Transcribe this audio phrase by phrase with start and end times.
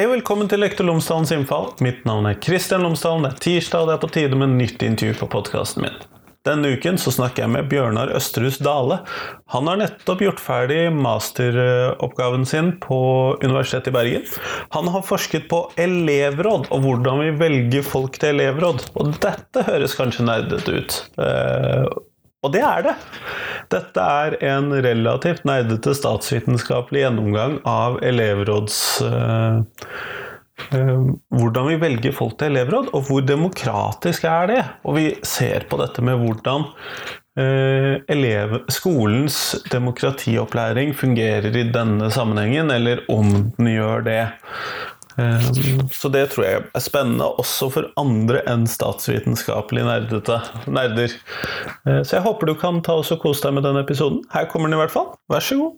[0.00, 1.66] Hei og velkommen til Lektor Lomsdalens innfall.
[1.84, 3.26] Mitt navn er Kristian Lomsdalen.
[3.26, 5.98] Det er tirsdag, og det er på tide med nytt intervju på podkasten min.
[6.48, 9.02] Denne uken så snakker jeg med Bjørnar Østerhus Dale.
[9.52, 13.02] Han har nettopp gjort ferdig masteroppgaven sin på
[13.44, 14.24] Universitetet i Bergen.
[14.72, 18.86] Han har forsket på elevråd og hvordan vi velger folk til elevråd.
[18.96, 21.00] Og dette høres kanskje nerdete ut.
[22.40, 22.94] Og det er det.
[23.70, 29.60] Dette er en relativt nerdete statsvitenskapelig gjennomgang av elevråds øh,
[30.72, 34.62] øh, Hvordan vi velger folk til elevråd, og hvor demokratisk er det?
[34.88, 36.64] Og vi ser på dette med hvordan
[37.36, 44.22] øh, elev, skolens demokratiopplæring fungerer i denne sammenhengen, eller om den gjør det.
[45.20, 51.12] Ehm, så det tror jeg er spennende også for andre enn statsvitenskapelig nerdete nerder.
[51.84, 54.22] Eh, så jeg håper du kan ta oss og kose deg med denne episoden.
[54.32, 55.12] Her kommer den i hvert fall.
[55.32, 55.76] Vær så god.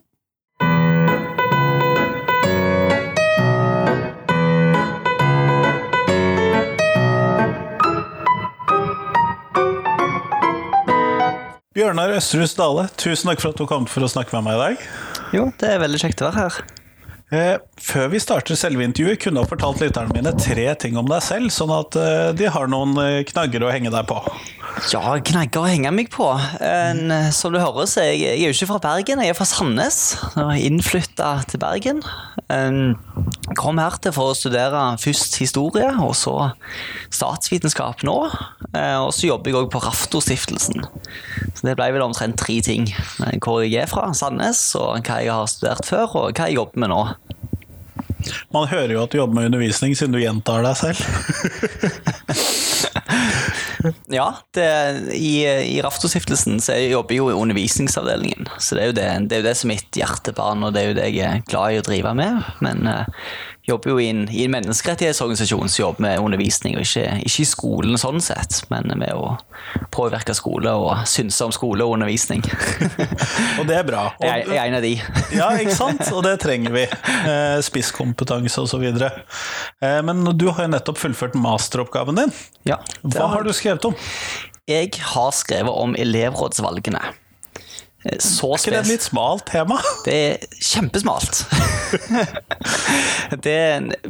[11.73, 14.61] Bjørnar Østerhus Dale, tusen takk for at du kom for å snakke med meg i
[14.61, 14.87] dag.
[15.33, 16.82] Jo, det er veldig kjekt å være her.
[17.33, 21.07] Eh, før vi starter selve intervjuet, kunne du ha fortalt lytterne mine tre ting om
[21.09, 24.19] deg selv, sånn at eh, de har noen eh, knagger å henge deg på.
[24.91, 26.27] Ja, knagger å henge meg på.
[26.61, 29.37] En, som du hører, så er jeg, jeg er jo ikke fra Bergen, jeg er
[29.37, 29.99] fra Sandnes.
[30.37, 32.01] Innflytta til Bergen.
[32.53, 32.95] En,
[33.59, 36.35] kom her til for å studere først historie, og så
[37.13, 38.17] statsvitenskap nå.
[38.73, 40.85] Og så jobber jeg òg på Rafto-stiftelsen.
[41.53, 42.87] Så det ble vel omtrent tre ting.
[43.43, 46.85] Hvor jeg er fra, Sandnes, og hva jeg har studert før, og hva jeg jobber
[46.85, 47.03] med nå.
[48.55, 50.99] Man hører jo at du jobber med undervisning, siden du gjentar deg selv.
[54.15, 54.67] ja, det,
[55.17, 58.49] i, i Raftostiftelsen så jeg jobber jo i undervisningsavdelingen.
[58.59, 60.91] Så det er, det, det er jo det som er mitt hjertebarn, og det er
[60.91, 62.53] jo det jeg er glad i å drive med.
[62.65, 63.25] Men uh,
[63.63, 67.47] jobber jo i en, i en menneskerettighetsorganisasjon som jobber med undervisning, og ikke, ikke, i
[67.47, 69.37] skolen sånn sett, men med å
[69.93, 72.43] påvirke skole og synse om skole og undervisning.
[73.59, 74.05] og det er bra.
[74.17, 74.93] Og, jeg, jeg er en av de.
[75.39, 76.03] ja, ikke sant?
[76.11, 76.85] Og det trenger vi.
[77.31, 78.85] Eh, spisskompetanse osv.
[78.91, 82.35] Eh, men du har jo nettopp fullført masteroppgaven din.
[82.67, 82.81] Ja.
[83.03, 83.95] Hva har du skrevet om?
[84.67, 87.01] Jeg har skrevet om elevrådsvalgene.
[88.03, 88.43] Eh, spes.
[88.43, 89.79] er ikke det et litt smalt tema?
[90.05, 91.45] Det er kjempesmalt.
[93.45, 93.59] det,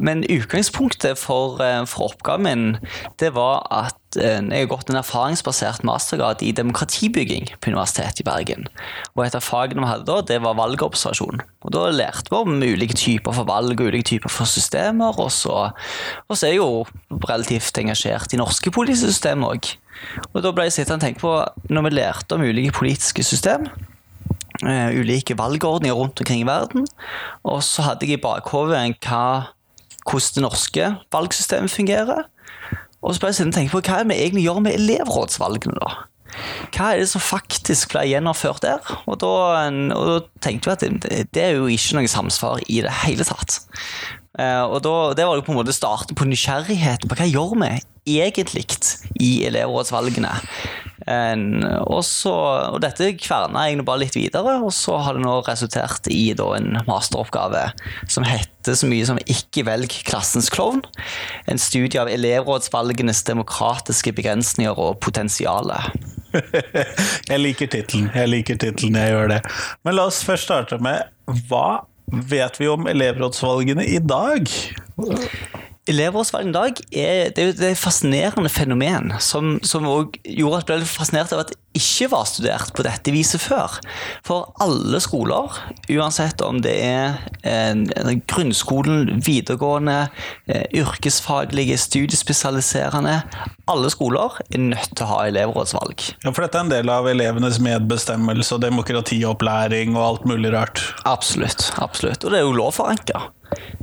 [0.02, 2.64] men utgangspunktet for, eh, for, oppgaven min
[3.22, 8.26] det var at eh, jeg har gått en erfaringsbasert mastergrad i demokratibygging på Universitetet i
[8.26, 8.66] Bergen.
[9.14, 11.44] Og Et av fagene vi hadde da, det var valgobservasjon.
[11.62, 15.14] Og Da lærte vi om ulike typer for valg og ulike typer for systemer.
[15.22, 15.70] Og så,
[16.26, 16.84] og så er jeg jo
[17.30, 19.74] relativt engasjert i norske politiske systemer òg.
[20.32, 21.34] Og da ble jeg sittende og tenke på,
[21.70, 23.68] når vi lærte om ulike politiske system,
[24.64, 26.86] uh, ulike valgordninger rundt omkring i verden,
[27.44, 28.80] og så hadde jeg i bakhodet
[30.04, 32.26] hvordan det norske valgsystemet fungerer.
[33.04, 35.94] Og så ble jeg sittende og tenke på hva vi egentlig gjør med elevrådsvalgene, da?
[36.74, 38.82] Hva er det som faktisk ble gjennomført der?
[39.06, 39.30] Og da,
[39.94, 43.26] og da tenkte vi at det, det, er jo ikke noe samsvar i det hele
[43.28, 43.60] tatt.
[44.34, 47.54] Uh, og da, Det var jo på en måte starten på nysgjerrigheten på hva gjør
[47.60, 47.74] vi
[48.06, 48.66] egentlig
[49.20, 50.32] i elevrådsvalgene.
[51.04, 52.32] Og, så,
[52.72, 56.46] og dette kverna jeg bare litt videre, og så har det nå resultert i da,
[56.56, 57.66] en masteroppgave
[58.08, 60.84] som heter så mye som 'Ikke velg klassens klovn'.
[61.46, 65.92] En studie av elevrådsvalgenes demokratiske begrensninger og potensialet.
[67.30, 68.08] jeg liker tittelen.
[68.14, 69.42] Jeg liker tittelen, jeg gjør det.
[69.84, 71.04] Men la oss først starte med
[71.48, 74.48] hva vet vi om elevrådsvalgene i dag?
[75.90, 80.80] Elevrådsvalg i dag er, det er jo et fascinerende fenomen som, som gjorde at jeg
[80.80, 83.74] ble fascinert av at det ikke var studert på dette viset før.
[84.24, 85.58] For alle skoler,
[85.92, 89.98] uansett om det er eh, grunnskolen, videregående,
[90.48, 93.18] eh, yrkesfaglige, studiespesialiserende,
[93.68, 96.08] alle skoler er nødt til å ha elevrådsvalg.
[96.24, 100.80] Ja, For dette er en del av elevenes medbestemmelse og demokratiopplæring og alt mulig rart?
[101.04, 101.72] Absolutt.
[101.76, 102.24] absolutt.
[102.24, 103.26] Og det er jo lovforankra.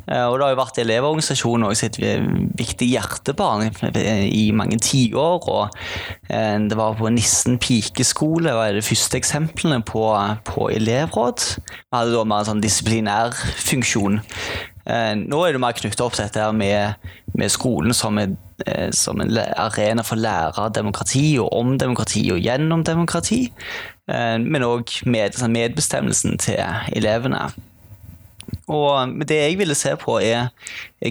[0.07, 3.69] Eh, og det har jo vært Elevorganisasjonen og sitt viktige hjertebarn
[4.27, 5.47] i mange tiår.
[5.51, 5.77] Og
[6.31, 10.05] eh, det var på Nissen pikeskole var det første eksemplene på,
[10.47, 11.47] på elevråd.
[11.61, 14.21] Vi hadde da mer en sånn disiplinær funksjon.
[14.89, 18.37] Eh, nå er det mer knytta opp til dette med, med skolen som, en,
[18.95, 23.45] som en arena for lærerdemokrati og om demokrati og gjennom demokrati.
[24.11, 26.59] Men òg med, sånn medbestemmelsen til
[26.97, 27.45] elevene.
[28.71, 30.47] Og det jeg ville se på, er,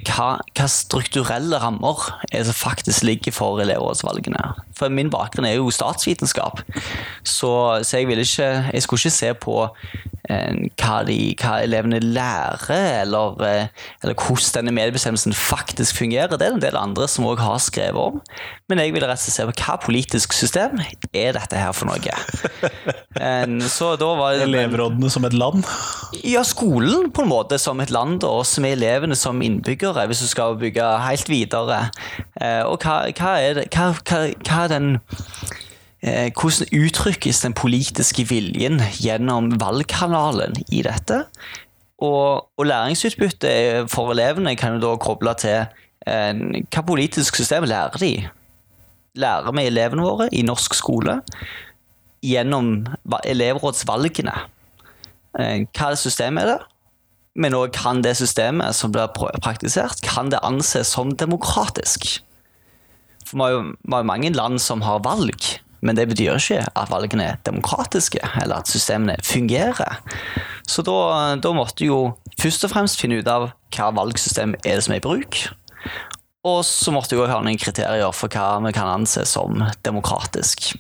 [0.09, 4.41] hva, hva, strukturelle rammer er som faktisk ligger for elevrådsvalgene.
[4.79, 6.63] For min bakgrunn er jo statsvitenskap,
[7.27, 7.53] så,
[7.85, 9.57] så jeg, ikke, jeg skulle ikke se på
[10.31, 16.39] eh, hva, de, hva, elevene lærer, eller, eh, eller, hvordan denne medbestemmelsen faktisk fungerer.
[16.39, 18.23] Det er en del andre som òg har skrevet om.
[18.71, 20.81] Men jeg ville rett og slett se på hva politisk system
[21.13, 21.99] er dette her for noe.
[23.21, 25.67] En, så da var det, Elevrådene som et land?
[26.25, 30.23] Ja, skolen på en måte som et land, og oss med elevene som innbyggere, hvis
[30.23, 31.81] du skal bygge helt videre.
[32.41, 34.21] Eh, og hva, hva er det hva, hva,
[34.65, 34.91] er den
[36.05, 41.25] eh, Hvordan uttrykkes den politiske viljen gjennom valgkanalen i dette?
[42.01, 45.59] Og, og læringsutbytte for elevene kan jo da koble til
[46.07, 48.15] eh, hva politisk system lærer de?
[49.21, 51.21] Lærer vi elevene våre i norsk skole
[52.23, 52.87] gjennom
[53.25, 54.35] elevrådsvalgene?
[55.31, 56.70] Hva systemet er det?
[57.39, 62.21] Men òg kan det systemet som blir praktisert, kan det anses som demokratisk?
[63.27, 65.39] For Vi har jo, vi har mange land som har valg,
[65.81, 70.01] men det betyr ikke at valgene er demokratiske, eller at systemene fungerer.
[70.67, 74.85] Så da, da måtte jo først og fremst finne ut av hva valgsystem er det
[74.85, 75.45] som er i bruk.
[76.45, 80.73] Og så måtte vi ha noen kriterier for hva vi kan anse som demokratisk.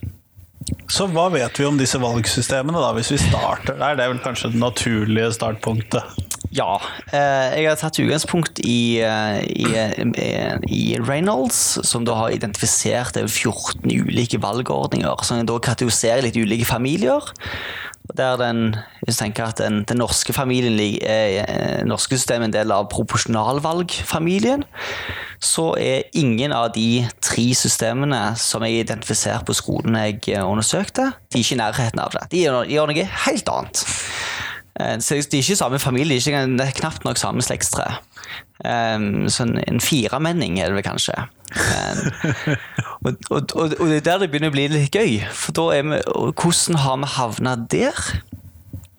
[0.91, 3.97] Så hva vet vi om disse valgsystemene, da, hvis vi starter der?
[3.97, 6.29] Det er vel kanskje det naturlige startpunktet?
[6.50, 6.81] Ja.
[7.14, 13.14] Eh, jeg har tatt utgangspunkt i, eh, i, eh, i, Reynolds, som da har identifisert
[13.14, 15.25] 14 ulike valgordninger.
[15.25, 17.23] Som da kategoriserer litt ulike familier.
[18.17, 18.75] Der den,
[19.06, 20.75] hvis du tenker at den, den norske familien
[21.06, 24.64] er norske systemet en del av proporsjonalvalgfamilien,
[25.38, 31.38] så er ingen av de tre systemene som jeg identifiserte på skolen jeg undersøkte, de
[31.38, 32.26] er ikke i nærheten av det.
[32.35, 33.87] De gjør noe helt annet.
[34.80, 37.86] Eh, så de er ikke samme familie, de er knapt nok samme slektstre.
[38.60, 41.16] Um, sånn en firamenning er det vel kanskje.
[41.50, 42.02] Um,
[43.08, 45.18] og, og, og, og, det er der det begynner å bli litt gøy.
[45.34, 48.00] For da er vi Hvordan har vi havna der?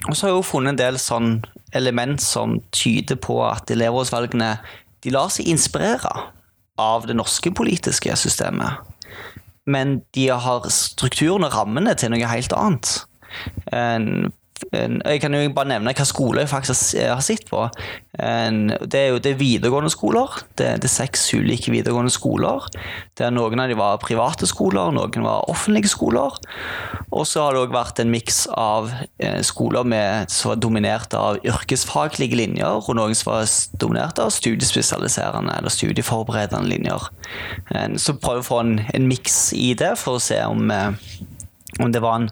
[0.10, 1.34] Og så har jeg jo funnet en del sånn
[1.78, 4.56] element som tyder på at elevrådsvalgene
[5.02, 6.12] de lar seg inspirere
[6.82, 8.82] av det norske politiske systemet.
[9.70, 12.98] Men de har strukturen og rammene til noe helt annet.
[14.72, 17.66] Jeg kan jo bare nevne hva skole jeg faktisk har sett på.
[18.12, 20.42] Det er jo det er videregående skoler.
[20.54, 22.68] Det, det, er seks ulike videregående skoler.
[23.18, 26.38] Der noen av de var private skoler, noen var offentlige skoler.
[27.12, 28.92] Og så har det òg vært en miks av
[29.22, 33.50] eh, skoler med, som var dominert av yrkesfaglige linjer, og noen som var
[33.82, 37.10] dominert av studiespesialiserende eller studieforberedende linjer.
[38.02, 40.94] Så prøve å få en, en miks i det for å se om eh,
[41.80, 42.30] om det var en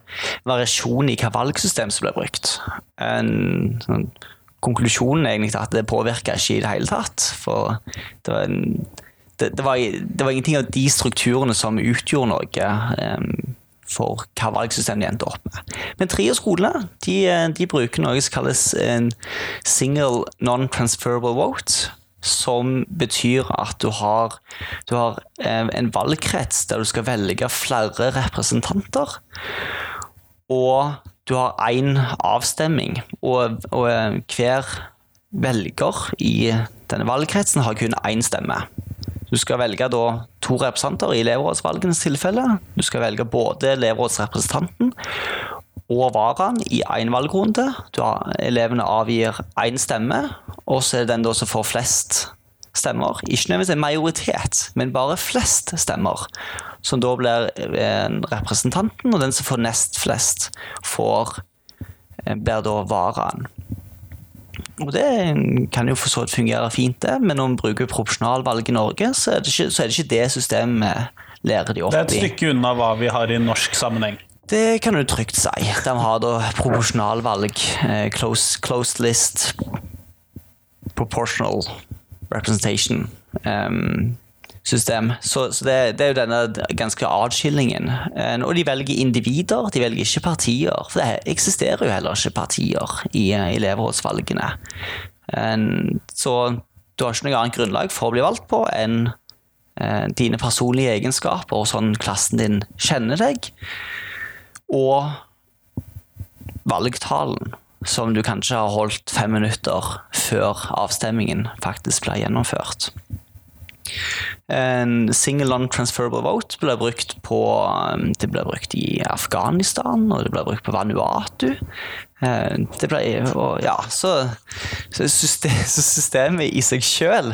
[0.50, 2.58] variasjon i hva valgsystem som ble brukt.
[3.02, 4.10] En, sånn,
[4.66, 7.30] konklusjonen er egentlig at det påvirka ikke i det hele tatt.
[7.40, 7.78] For
[8.26, 8.88] det var, en,
[9.40, 12.74] det, det, var, det var, ingenting av de strukturene som utgjorde noe
[13.20, 13.56] um,
[13.90, 15.78] for hva valgsystemet de endte opp med.
[16.02, 17.22] Men tre av skolene de,
[17.58, 19.10] de bruker noe som kalles en
[19.66, 21.90] single non-transferable vote
[22.22, 24.40] som betyr at du har,
[24.90, 29.20] du har eh, en valgkrets der du skal velge flere representanter.
[30.50, 30.98] Og
[31.30, 34.68] du har én avstemning, og, og, eh, hver
[35.30, 36.50] velger i
[36.90, 38.64] denne valgkretsen har kun én stemme.
[39.30, 40.06] Du skal velge da
[40.42, 42.58] to representanter i elevrådsvalgenes tilfelle.
[42.74, 44.90] Du skal velge både elevrådsrepresentanten
[45.90, 47.74] og varaen i én valgrunde.
[48.40, 50.30] elevene avgir én stemme,
[50.68, 52.28] og så er det den som får flest
[52.74, 53.20] stemmer.
[53.28, 56.28] Ikke nødvendigvis en majoritet, men bare flest stemmer.
[56.82, 60.52] Som da blir eh, representanten, og den som får nest flest,
[60.86, 61.42] får,
[62.26, 63.48] eh, blir da varaen.
[64.80, 65.04] Og det
[65.74, 69.12] kan jo for så vidt fungere fint, det, men når vi bruker proporsjonalvalg i Norge,
[69.14, 71.10] så er, ikke, så er det ikke det systemet
[71.42, 71.98] vi lærer de opp i.
[71.98, 74.20] Det er et stykke unna hva vi har i norsk sammenheng.
[74.50, 75.66] Det kan du trygt si.
[75.86, 77.54] De har da proporsjonalvalg,
[77.86, 79.54] eh, close, closed list,
[80.98, 81.62] proportional
[82.34, 83.08] representation
[83.46, 84.18] um,
[84.64, 85.14] system.
[85.22, 86.40] Så, så det, det, er jo denne
[86.82, 87.92] ganske atskillingen.
[88.18, 90.90] Eh, og de velger individer, de velger ikke partier.
[90.90, 94.50] For det eksisterer jo heller ikke partier i elevrådsvalgene.
[96.10, 96.36] Så
[96.98, 99.12] du har ikke noe annet grunnlag for å bli valgt på enn
[99.78, 103.54] eh, dine personlige egenskaper og sånn klassen din kjenner deg
[104.70, 105.12] og
[106.70, 107.54] valgtalen,
[107.88, 112.92] som du kanskje har holdt fem minutter før avstemmingen faktisk ble gjennomført.
[114.50, 120.34] En single non-transferable vote ble brukt på um, Det ble brukt i Afghanistan, og det
[120.34, 121.56] ble brukt på Vanuatu.
[122.22, 123.02] Eh, Det ble,
[123.34, 124.30] og ja, så,
[124.94, 127.34] så, systemet i seg sjøl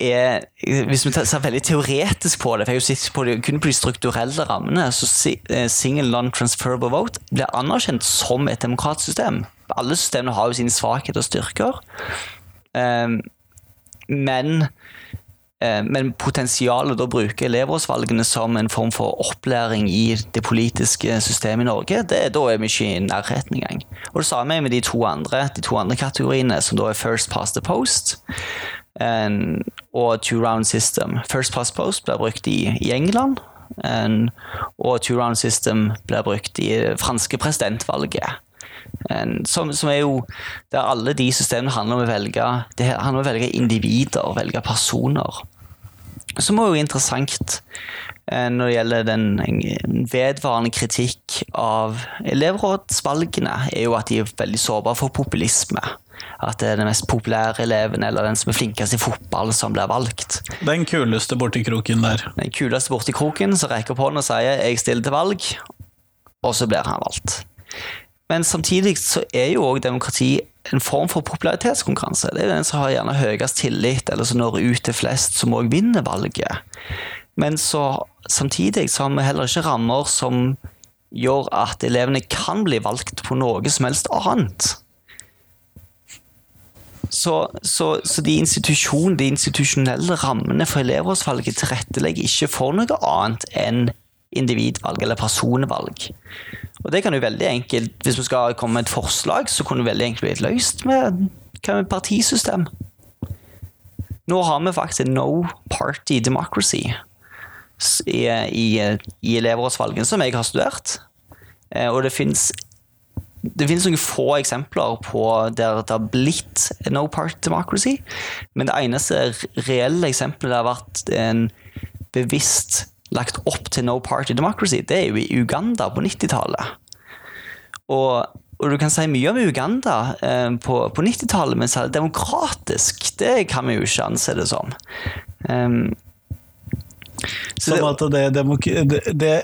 [0.00, 3.70] er, hvis vi ser veldig teoretisk på det, for jeg sett på det kun på
[3.70, 5.08] de strukturelle rammene, så
[5.50, 9.44] eh, single non-transferable vote blir anerkjent som et demokratisk system.
[9.76, 11.80] Alle systemene har jo sine svakheter og styrker.
[12.74, 13.20] Um,
[14.10, 14.66] men,
[15.62, 21.66] eh, men potensialet å bruke elevrådsvalgene som en form for opplæring i det politiske systemet
[21.66, 23.84] i Norge, det, da er vi ikke i nærheten engang.
[24.14, 26.98] Og det samme er med de to andre, de to andre kategoriene, som da er
[26.98, 28.18] first past the post
[29.00, 31.18] en- og two round system.
[31.30, 33.40] First pass post blir brukt i, i England,
[33.84, 34.30] en-
[34.78, 38.38] og two round system blir brukt i det franske presidentvalget.
[39.10, 40.24] En, som, som er jo
[40.72, 44.60] Der alle de systemene handler om å velge Det handler om å velge individer, velge
[44.66, 45.44] personer.
[46.38, 47.60] Som er jo interessant
[48.30, 54.30] eh, når det gjelder den en vedvarende kritikk av elevrådsvalgene, er jo at de er
[54.38, 55.82] veldig sårbare for populisme.
[56.40, 59.74] At det er den mest populære eleven eller den som er flinkest i fotball, som
[59.76, 60.40] blir valgt.
[60.64, 62.24] Den kuleste borti kroken der.
[62.38, 65.58] Den kuleste borti kroken som rekker opp hånden og sier 'jeg stiller til valg',
[66.42, 67.44] og så blir han valgt.
[68.30, 70.40] Men samtidig så er jo òg demokrati
[70.72, 72.30] en form for popularitetskonkurranse.
[72.34, 75.54] Det er den som har gjerne høyest tillit, eller som når ut til flest, som
[75.56, 76.60] òg vinner valget.
[77.36, 80.56] Men så samtidig så har vi heller ikke rammer som
[81.10, 84.76] gjør at elevene kan bli valgt på noe som helst annet.
[87.10, 93.46] Så, så, så de, institusjon, de institusjonelle rammene for elevrådsvalget tilrettelegger ikke for noe annet
[93.58, 93.88] enn
[94.30, 96.06] individvalg eller personvalg.
[96.84, 99.82] Og det kan jo veldig enkelt, Hvis vi skal komme med et forslag, så kunne
[99.82, 101.26] det veldig enkelt blitt løst med,
[101.66, 102.68] med partisystem.
[104.30, 106.84] Nå har vi faktisk no party democracy
[108.06, 108.66] i, i,
[109.22, 111.00] i elevrådsvalgene, som jeg har studert.
[111.74, 112.52] Eh, Og det fins
[113.42, 115.22] det finnes noen få eksempler på
[115.56, 117.96] der det har blitt no party democracy,
[118.54, 119.30] men det eneste
[119.68, 121.46] reelle eksempelet det har vært en
[122.12, 122.84] bevisst
[123.16, 126.76] lagt opp til no party democracy, det er jo i Uganda på 90-tallet.
[127.90, 128.28] Og,
[128.60, 133.48] og du kan si mye om Uganda eh, på, på 90-tallet, men er demokratisk, det
[133.50, 134.70] kan vi jo ikke anse det som.
[135.48, 135.96] Um,
[137.58, 138.44] så som det- at det,
[138.92, 139.34] det, det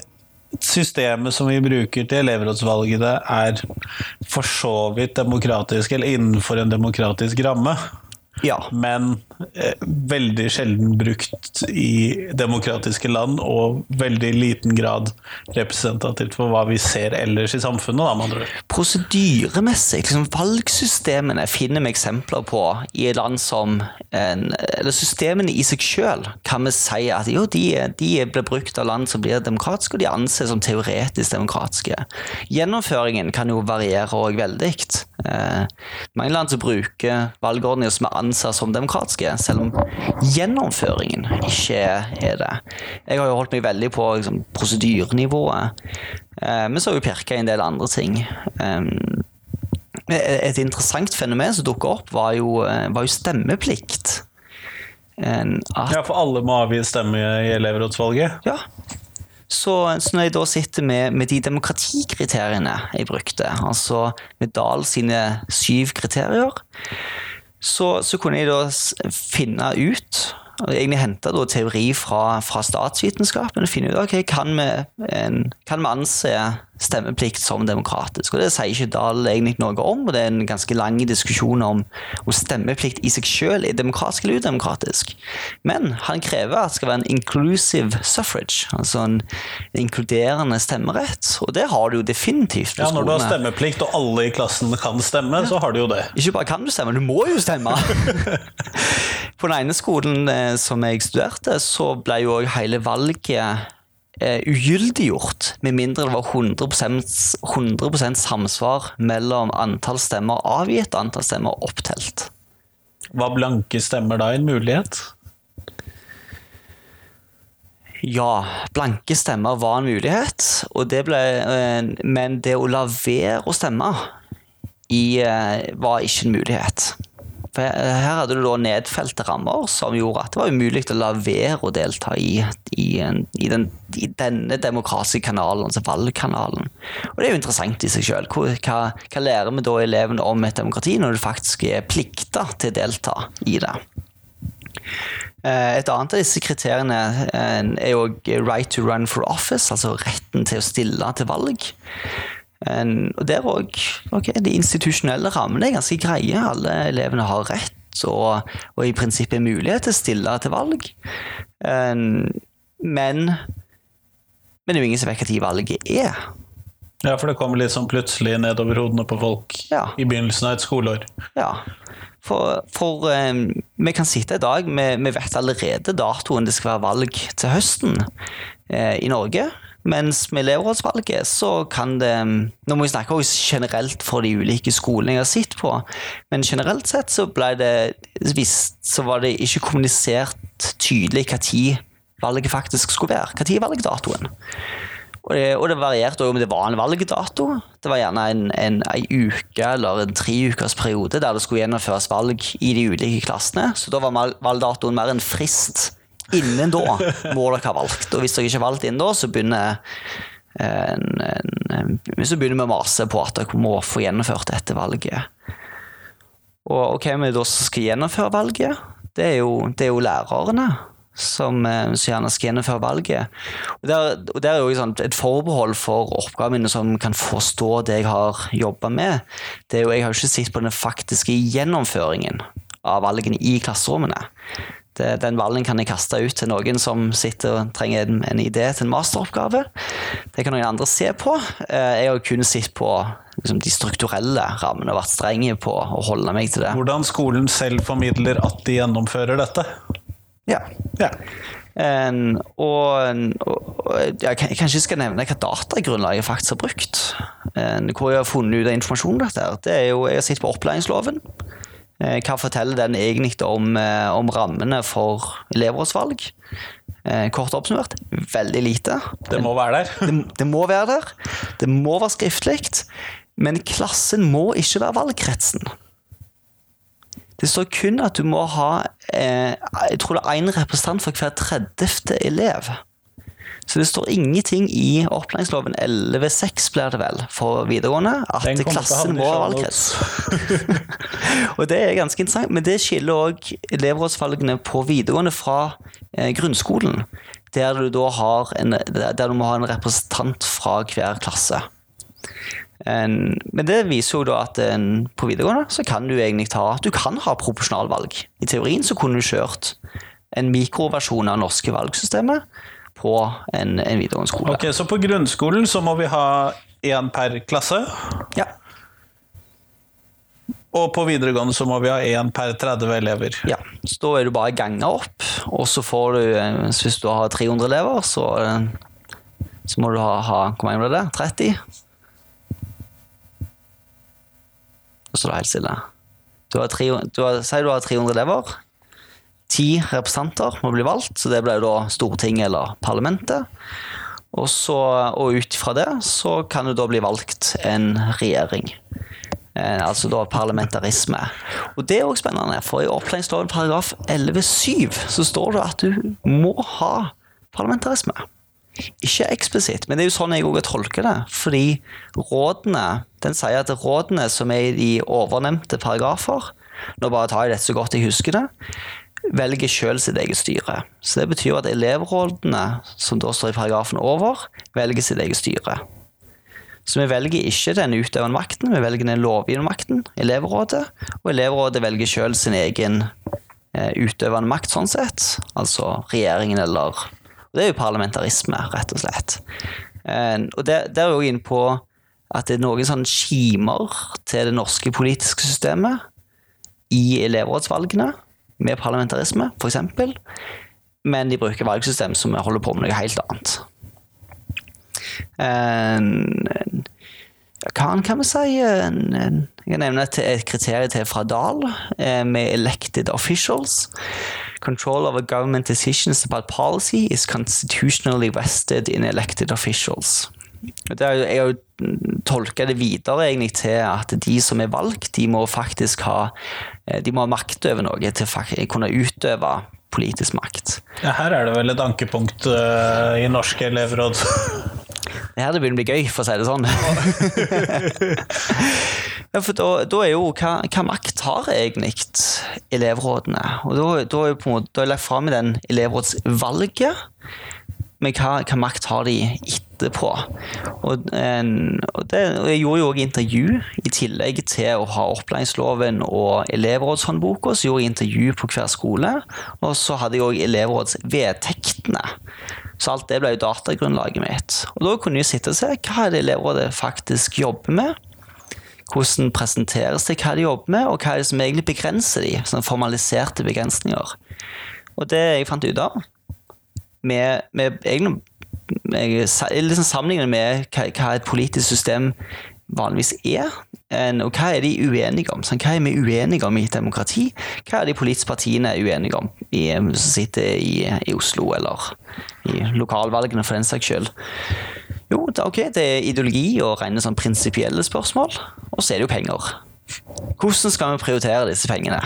[0.64, 3.60] systemet som vi bruker til elevrådsvalgene, er
[4.26, 7.76] for så vidt demokratisk, eller innenfor en demokratisk ramme.
[8.43, 8.59] Ja.
[8.73, 9.16] men
[9.55, 15.12] eh, veldig sjelden brukt i demokratiske land, og veldig liten grad
[15.57, 18.05] representativt for hva vi ser ellers i samfunnet.
[18.07, 22.62] Da, med andre prosedyremessig, liksom valgsystemene finner vi eksempler på
[22.93, 27.64] i land som en, Eller systemene i seg sjøl kan vi si at jo, de,
[27.99, 31.99] de ble brukt av land som blir demokratiske, og de anses som teoretisk demokratiske.
[32.52, 34.75] Gjennomføringen kan jo variere òg veldig.
[35.25, 35.62] Eh,
[36.14, 39.70] mange land som bruker valgordninger som er ansett som demokratiske, selv om
[40.35, 41.78] gjennomføringen ikke
[42.20, 42.50] er det.
[43.08, 45.80] Jeg har jo holdt meg veldig på liksom, prosedyrenivået,
[46.42, 48.20] eh, men så har jeg jo pirka i en del andre ting.
[48.61, 49.23] Um,
[50.12, 54.23] et interessant fenomen som dukka opp, var jo, eh, var jo stemmeplikt.
[55.18, 58.44] En- At, Ja, for alle må avgi stemme i elevrådsvalget.
[58.44, 58.58] ja.
[59.48, 59.74] Så,
[60.12, 64.10] når jeg da sitter med, med de demokratikriteriene jeg brukte, altså
[64.42, 66.50] med Dahl sine syv kriterier,
[67.62, 68.66] så, så kunne jeg da
[69.14, 70.24] finne ut
[70.64, 74.68] og egentlig hente teori fra, fra statsvitenskapen og finne ut ok, kan vi,
[75.12, 76.32] en, kan vi anse
[76.83, 78.35] stemmeplikt som demokratisk.
[78.35, 81.62] Og Det sier ikke Dahl egentlig noe om, og det er en ganske lang diskusjon
[81.64, 81.85] om
[82.26, 85.12] om stemmeplikt i seg selv er demokratisk eller udemokratisk.
[85.68, 89.18] Men han krever at det skal være en inclusive suffrage, altså en
[89.76, 91.37] inkluderende stemmerett.
[91.47, 94.75] Og det har du jo definitivt Ja, Når du har stemmeplikt og alle i klassen
[94.80, 96.04] kan stemme, så har du jo det.
[96.16, 97.73] Ikke bare kan du stemme, du må jo stemme!
[99.40, 103.66] På den ene skolen eh, som jeg studerte, så ble jo òg hele valget
[104.20, 111.26] eh, ugyldiggjort, med mindre det var 100%, 100% samsvar mellom antall stemmer avgitt og antall
[111.26, 112.28] stemmer opptelt.
[113.16, 114.99] Var blanke stemmer da en mulighet?
[118.04, 118.44] Ja,
[118.76, 120.44] blanke stemmer var en mulighet,
[120.76, 123.94] og det ble, eh, men det å la være å stemme
[124.92, 126.94] i, eh, var ikke en mulighet.
[127.56, 131.12] For her hadde du da nedfelte rammer som gjorde at det var umulig å la
[131.16, 132.44] være å delta i,
[132.76, 133.66] i, en, i, den,
[133.97, 136.68] i denne demokratiske kanalen, altså valgkanalen.
[137.12, 138.28] Og det er jo interessant i seg sjøl.
[138.33, 142.73] Hva, hva lærer vi da elevene om et demokrati når du faktisk er plikta til
[142.73, 143.16] å delta
[143.49, 143.75] i det?
[145.47, 146.99] Eh, Et annet av disse kriteriene
[147.33, 148.06] eh, er jo
[148.45, 151.71] right to run for office, altså retten til å stille til valg.
[152.66, 153.76] En- Og der òg
[154.16, 156.37] okay, De institusjonelle rammene er ganske greie.
[156.40, 160.88] Alle elevene har rett og, og i prinsippet mulighet til å stille til valg.
[162.83, 163.26] En- Men
[164.66, 166.16] men det er jo ingen som vet hva valget er.
[167.04, 169.92] Ja, for det kommer litt sånn plutselig nedover hodene på folk Ja.
[169.97, 171.04] i begynnelsen av et skoleår.
[171.37, 171.52] Ja,
[172.21, 176.73] for, for um, vi kan sitte i dag, vi, vi vet allerede datoen det skal
[176.73, 177.95] være valg til høsten
[178.71, 179.52] eh, i Norge.
[179.87, 182.11] Mens med elevrådsvalget så kan det
[182.66, 185.71] Nå må vi snakke også generelt for de ulike skolene jeg har sett på,
[186.33, 187.71] men generelt sett så ble det
[188.35, 190.35] visst Så var det ikke kommunisert
[190.83, 191.76] tydelig hva tid
[192.23, 193.35] valget faktisk skulle være.
[193.37, 194.30] Når er valgdatoen?
[195.26, 197.49] Og det, og det varierte også om det var en valgdato.
[197.82, 202.06] Det var gjerne en, en, en uke eller en treukers periode der det skulle gjennomføres
[202.12, 203.73] valg i de ulike klassene.
[203.75, 205.90] Så da var valgdatoen mer en frist.
[206.35, 206.85] Innen da
[207.35, 208.14] må dere ha valgt.
[208.14, 209.82] Og hvis dere ikke har valgt innen da, så begynner
[210.62, 214.78] en, en, en, så begynner vi å mase på at dere må få gjennomført dette
[214.78, 215.26] valget.
[216.66, 218.87] Og, hvem er det da som skal gjennomføre valget?
[219.16, 220.70] Det er jo, det er jo lærerne
[221.16, 223.40] som, så som gjerne skal gjennomføre valget.
[223.80, 228.00] Og der, og der er jo sånn, et forbehold for oppgavene som kan forstå det
[228.00, 229.37] jeg har jobba med.
[229.70, 232.42] Det er jo, Jeg har jo ikke sett på den faktiske gjennomføringen
[232.87, 234.28] av valgene i klasserommene.
[234.96, 238.40] Det, den ballen kan jeg kaste ut til noen som sitter og trenger en, en
[238.40, 239.66] idé til en masteroppgave.
[240.32, 241.35] Det kan noen andre se på.
[241.68, 242.88] Eh, Jeg har kun sett på
[243.42, 246.73] liksom, de strukturelle rammene og vært strenge på å holde meg til det.
[246.78, 249.66] Hvordan skolen selv formidler at de gjennomfører dette.
[250.50, 250.62] Ja.
[251.00, 251.10] Ja.
[251.76, 253.90] En, og, og,
[254.22, 257.02] jeg kanskje skal nevne hva datagrunnlaget faktisk har brukt.
[257.58, 259.42] En, hvor jeg har funnet ut av informasjonen dette.
[259.44, 259.58] her.
[259.64, 261.20] Det er jo, Jeg har sett på opplæringsloven.
[261.96, 265.24] Eh, Hva forteller den egentlig om, eh, om rammene for
[265.54, 266.30] elevrådsvalg?
[267.06, 269.00] Eh, Kort oppsummert veldig lite.
[269.30, 269.92] Det må være der.
[270.06, 271.12] Det, det må være der.
[271.60, 272.60] Det må være skriftlig.
[273.36, 275.64] Men klassen må ikke være valgkretsen.
[277.40, 278.71] Det står kun at du må ha
[279.12, 279.55] eh,
[279.90, 282.16] jeg tror det er én representant for hver 30.
[282.25, 282.71] elev.
[283.66, 289.27] Så det står ingenting i opplæringsloven 11.6 blir det vel for videregående at klassen må
[289.27, 289.96] ha valgkrets.
[291.59, 295.59] og det er ganske interessant, men det skiller òg elevrådsvalgene på videregående fra
[296.14, 297.03] eh, grunnskolen.
[297.57, 301.59] Der du har en, der du må ha en representant fra hver klasse.
[302.84, 306.76] En, men det viser jo da at en, på videregående så kan du egentlig ta
[306.84, 308.18] Du kan ha proporsjonalvalg.
[308.44, 309.74] I teorien så kunne du kjørt
[310.36, 312.44] en mikroversjon av norske valgsystemet
[313.00, 313.14] på
[313.56, 314.52] en, en videregående skole.
[314.56, 316.52] Ok, Så på grunnskolen så må vi ha
[316.84, 317.80] én per klasse.
[318.36, 318.50] Ja.
[320.76, 323.36] Og på videregående så må vi ha én per 30 elever.
[323.48, 323.56] ja.
[323.86, 327.30] Så da er du bare ganga opp, og så får du eh, Hvis du har
[327.32, 331.04] 300 elever, så, eh, så må du ha, ha Hvor mange ble det?
[331.16, 331.54] 30?
[335.16, 335.72] Og så helt stille.
[336.52, 338.52] Du har, tre, du har, si du har 300 elever.
[339.48, 343.48] Ti representanter må bli valgt, så det blir da Stortinget eller parlamentet.
[344.37, 344.50] Og,
[345.16, 348.68] og ut fra det så kan det da bli valgt en regjering.
[349.57, 351.22] Eh, altså da parlamentarisme.
[351.79, 356.29] Og det er også spennende, for i opplæringsloven paragraf 11-7 så står det at du
[356.29, 356.94] må ha
[357.57, 358.12] parlamentarisme.
[358.76, 361.16] Ikke eksplisitt, men det er jo sånn jeg òg tolker det.
[361.32, 361.80] Fordi
[362.16, 366.52] rådene den sier at rådene som er i de overnevnte paragrafer
[367.00, 368.42] Nå bare tar jeg dette så godt jeg husker det.
[369.36, 370.82] Velger selv sitt eget styre.
[371.00, 374.44] Så det betyr at elevrådene, som da står i paragrafen over,
[374.76, 375.78] velger sitt eget styre.
[376.86, 380.84] Så vi velger ikke den utøvende makten, vi velger den lovgivende makten, elevrådet.
[381.24, 383.00] Og elevrådet velger selv sin egen
[383.74, 385.32] eh, utøvende makt, sånn sett.
[385.58, 387.08] Altså regjeringen eller
[387.57, 389.38] og Det er jo parlamentarisme, rett og slett.
[390.05, 391.62] Eh, og det, det er jo inne på
[392.37, 393.95] at det er noen sånne kimer
[394.29, 396.05] til det norske politiske systemet
[396.92, 398.12] i elevrådsvalgene,
[398.59, 399.77] med parlamentarisme, f.eks.
[401.05, 403.57] Men de bruker valgsystem som holder på med noe helt annet.
[405.37, 406.01] Ja,
[407.75, 408.59] hva kan vi si?
[408.61, 408.92] Jeg
[409.66, 411.64] kan nevne et kriterium til fra Dahl,
[411.99, 413.88] eh, med elected officials.
[414.61, 420.31] Control over government decisions about policy is constitutionally vested in elected officials.
[420.88, 421.55] Det er, jo- jeg
[422.25, 426.31] tolka det videre egentlig til at de som er valgt, de må faktisk ha
[426.88, 430.81] eh, De må ha makt over noe til å kunne utøve politisk makt.
[431.05, 434.14] Ja, her er det vel et ankepunkt uh, i norske elevråd.
[435.37, 436.66] Det her det begynner å bli gøy, for å si det sånn.
[439.37, 441.90] Ja, for da, da er jo hva, hva makt har egentlig
[442.72, 443.42] elevrådene?
[443.68, 445.51] Og da, da er jo på en måte, da er jeg lagt fram i den
[445.68, 447.03] elevrådsvalget,
[448.01, 450.14] men hva, hva makt har de etterpå?
[450.88, 451.51] Og, en,
[451.90, 456.49] og, det, og jeg gjorde jo også intervju, i tillegg til å ha opplæringsloven og
[456.57, 459.12] elevrådshåndboka, så gjorde jeg intervju på hver skole,
[459.61, 462.07] og så hadde jeg òg elevrådsvedtektene.
[462.81, 464.62] Så alt det ble jo datagrunnlaget mitt.
[464.79, 468.06] Og da kunne jeg sitte og se hva er det elevrådet faktisk jobber med.
[468.92, 472.37] Hvordan presenteres det hva de jobber med, og hva er det som egentlig begrenser de,
[472.46, 474.14] sånne formaliserte begrensninger.
[474.96, 475.96] Og det jeg fant ut av,
[477.07, 478.22] med, med egentlig
[478.87, 482.12] liksom sammenlignet med hva, hva et politisk system
[482.68, 483.52] vanligvis er,
[484.24, 485.44] og hva er de uenige om?
[485.46, 487.29] Sånn, hva er vi uenige om i et demokrati?
[487.68, 491.92] Hva er de politiske partiene uenige om i, som sitter i, i Oslo, eller
[492.50, 494.11] i lokalvalgene for den saks skyld?
[495.12, 498.35] Jo, det, okay, det er ideologi og rene sånn prinsipielle spørsmål.
[498.72, 499.52] Og så er det jo penger.
[500.40, 502.02] Hvordan skal vi prioritere disse pengene?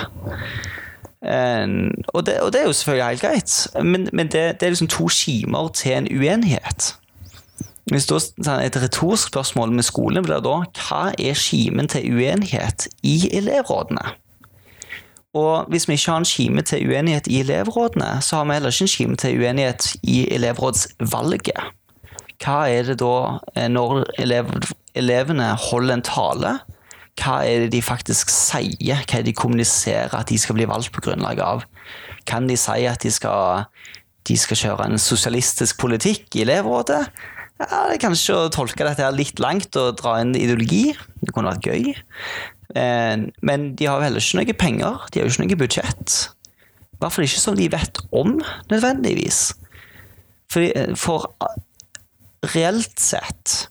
[1.21, 4.89] og, det, og, det, er jo selvfølgelig helt greit, men, men det, det, er liksom
[4.89, 6.95] to skimer til en uenighet.
[7.91, 12.87] Hvis da, sånn, Et retorisk spørsmål med skolen blir da hva er skimen til uenighet
[13.03, 14.15] i elevrådene?
[15.35, 18.75] Og hvis vi ikke har en kime til uenighet i elevrådene, så har vi heller
[18.75, 21.61] ikke en kime til uenighet i elevrådsvalget
[22.41, 24.53] hva er det da eh, når elev,
[24.97, 26.53] elevene holder en tale?
[27.21, 29.03] Hva er det de faktisk sier?
[29.05, 31.67] Hva er det de kommuniserer at de skal bli valgt på grunnlag av?
[32.29, 33.67] Kan de si at de skal,
[34.29, 37.03] de skal kjøre en sosialistisk politikk i elevrådet?
[37.61, 40.95] Ja, det er kanskje å tolke dette her litt langt og dra inn ideologi.
[41.21, 41.91] Det kunne vært gøy.
[42.73, 45.03] Eh, men de har jo heller ikke noe penger.
[45.11, 46.15] De har jo ikke noe budsjett.
[46.97, 48.39] I hvert fall ikke som de vet om,
[48.73, 49.43] nødvendigvis.
[50.57, 51.29] Eh, for
[52.55, 53.67] reelt sett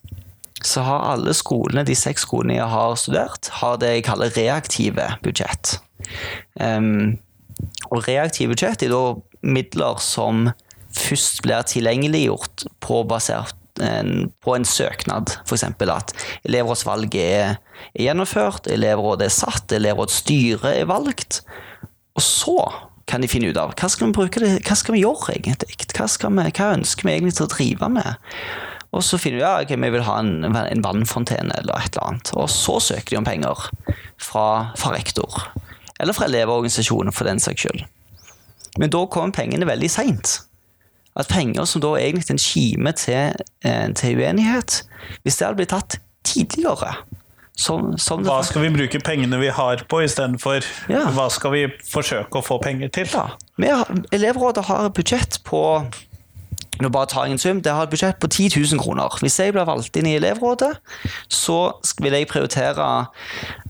[0.66, 5.06] så har alle skolene, de seks skolene jeg har studert, har det jeg kaller reaktive
[5.24, 5.78] budsjett.
[6.60, 7.16] Um,
[7.90, 9.04] og reaktive budsjett er da
[9.40, 10.50] midler som
[10.96, 15.36] først blir tilgjengeliggjort på basert en, på en søknad.
[15.46, 15.66] F.eks.
[15.66, 16.14] at
[16.48, 17.58] elevrådsvalget er,
[17.98, 21.42] gjennomført, elevrådet er satt, elevrådsstyret er valgt.
[22.18, 22.58] Og så
[23.10, 25.78] kan de finne ut av hva skal vi bruke det, hva skal vi gjøre egentlig?
[25.96, 28.28] Hva, vi, hva ønsker vi egentlig til å drive med?
[28.90, 32.08] Og så finner vi ja, okay, vi vil ha en, en vannfontene eller et eller
[32.08, 32.34] annet.
[32.34, 33.70] Og så søker de om penger
[34.18, 34.46] fra,
[34.80, 35.44] fra rektor.
[36.02, 37.86] Eller fra elevorganisasjonen, for den saks skyld.
[38.82, 40.40] Men da kommer pengene veldig seint.
[41.18, 44.84] At penger som da egentlig er en kime til, eh, til uenighet
[45.24, 46.94] Hvis det hadde blitt tatt tidligere,
[47.60, 51.06] som, som hva skal vi bruke pengene vi har på, istedenfor ja.
[51.16, 53.10] hva skal vi forsøke å få penger til?
[53.60, 53.82] Ja.
[54.16, 55.62] elevrådet har et budsjett på
[56.80, 59.18] nå bare tar jeg en sum, Det har et budsjett på 10 000 kroner.
[59.20, 60.72] Hvis jeg blir valgt inn i elevrådet,
[61.28, 61.58] så
[62.00, 62.88] vil jeg prioritere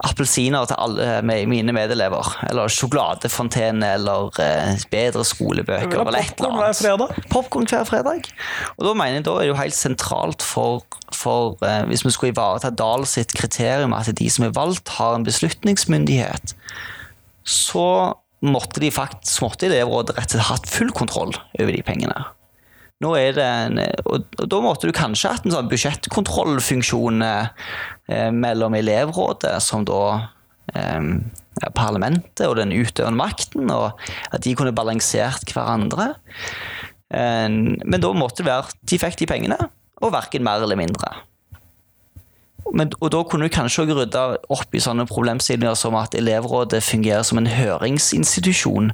[0.06, 2.30] appelsiner til alle mine medelever.
[2.50, 6.06] Eller sjokoladefontene, eller eh, bedre skolebøker.
[6.06, 7.20] Eller et eller annet.
[7.34, 8.30] Popkorn hver fredag.
[8.78, 12.14] Og da mener jeg da er det jo helt sentralt for, for eh, Hvis vi
[12.14, 16.54] skulle ivareta Dahl sitt kriterium, at de som er valgt, har en beslutningsmyndighet,
[17.44, 18.14] så
[18.46, 22.28] måtte de faktisk måtte elevrådet rett og slett hatt full kontroll over de pengene.
[23.04, 23.80] Nå er det en,
[24.12, 30.02] og, Da måtte du kanskje hatt en sånn budsjettkontrollfunksjon eh, mellom elevrådet, som da
[30.76, 31.08] eh,
[31.76, 36.12] parlamentet og den utøvende makten, og at de kunne balansert hverandre.
[37.16, 39.60] Eh, men da måtte det være De fikk de pengene,
[40.04, 41.16] og verken mer eller mindre.
[42.76, 46.82] Men, og da kunne du kanskje òg rydde opp i sånne problemstillinger som at elevrådet
[46.86, 48.92] fungerer som en høringsinstitusjon.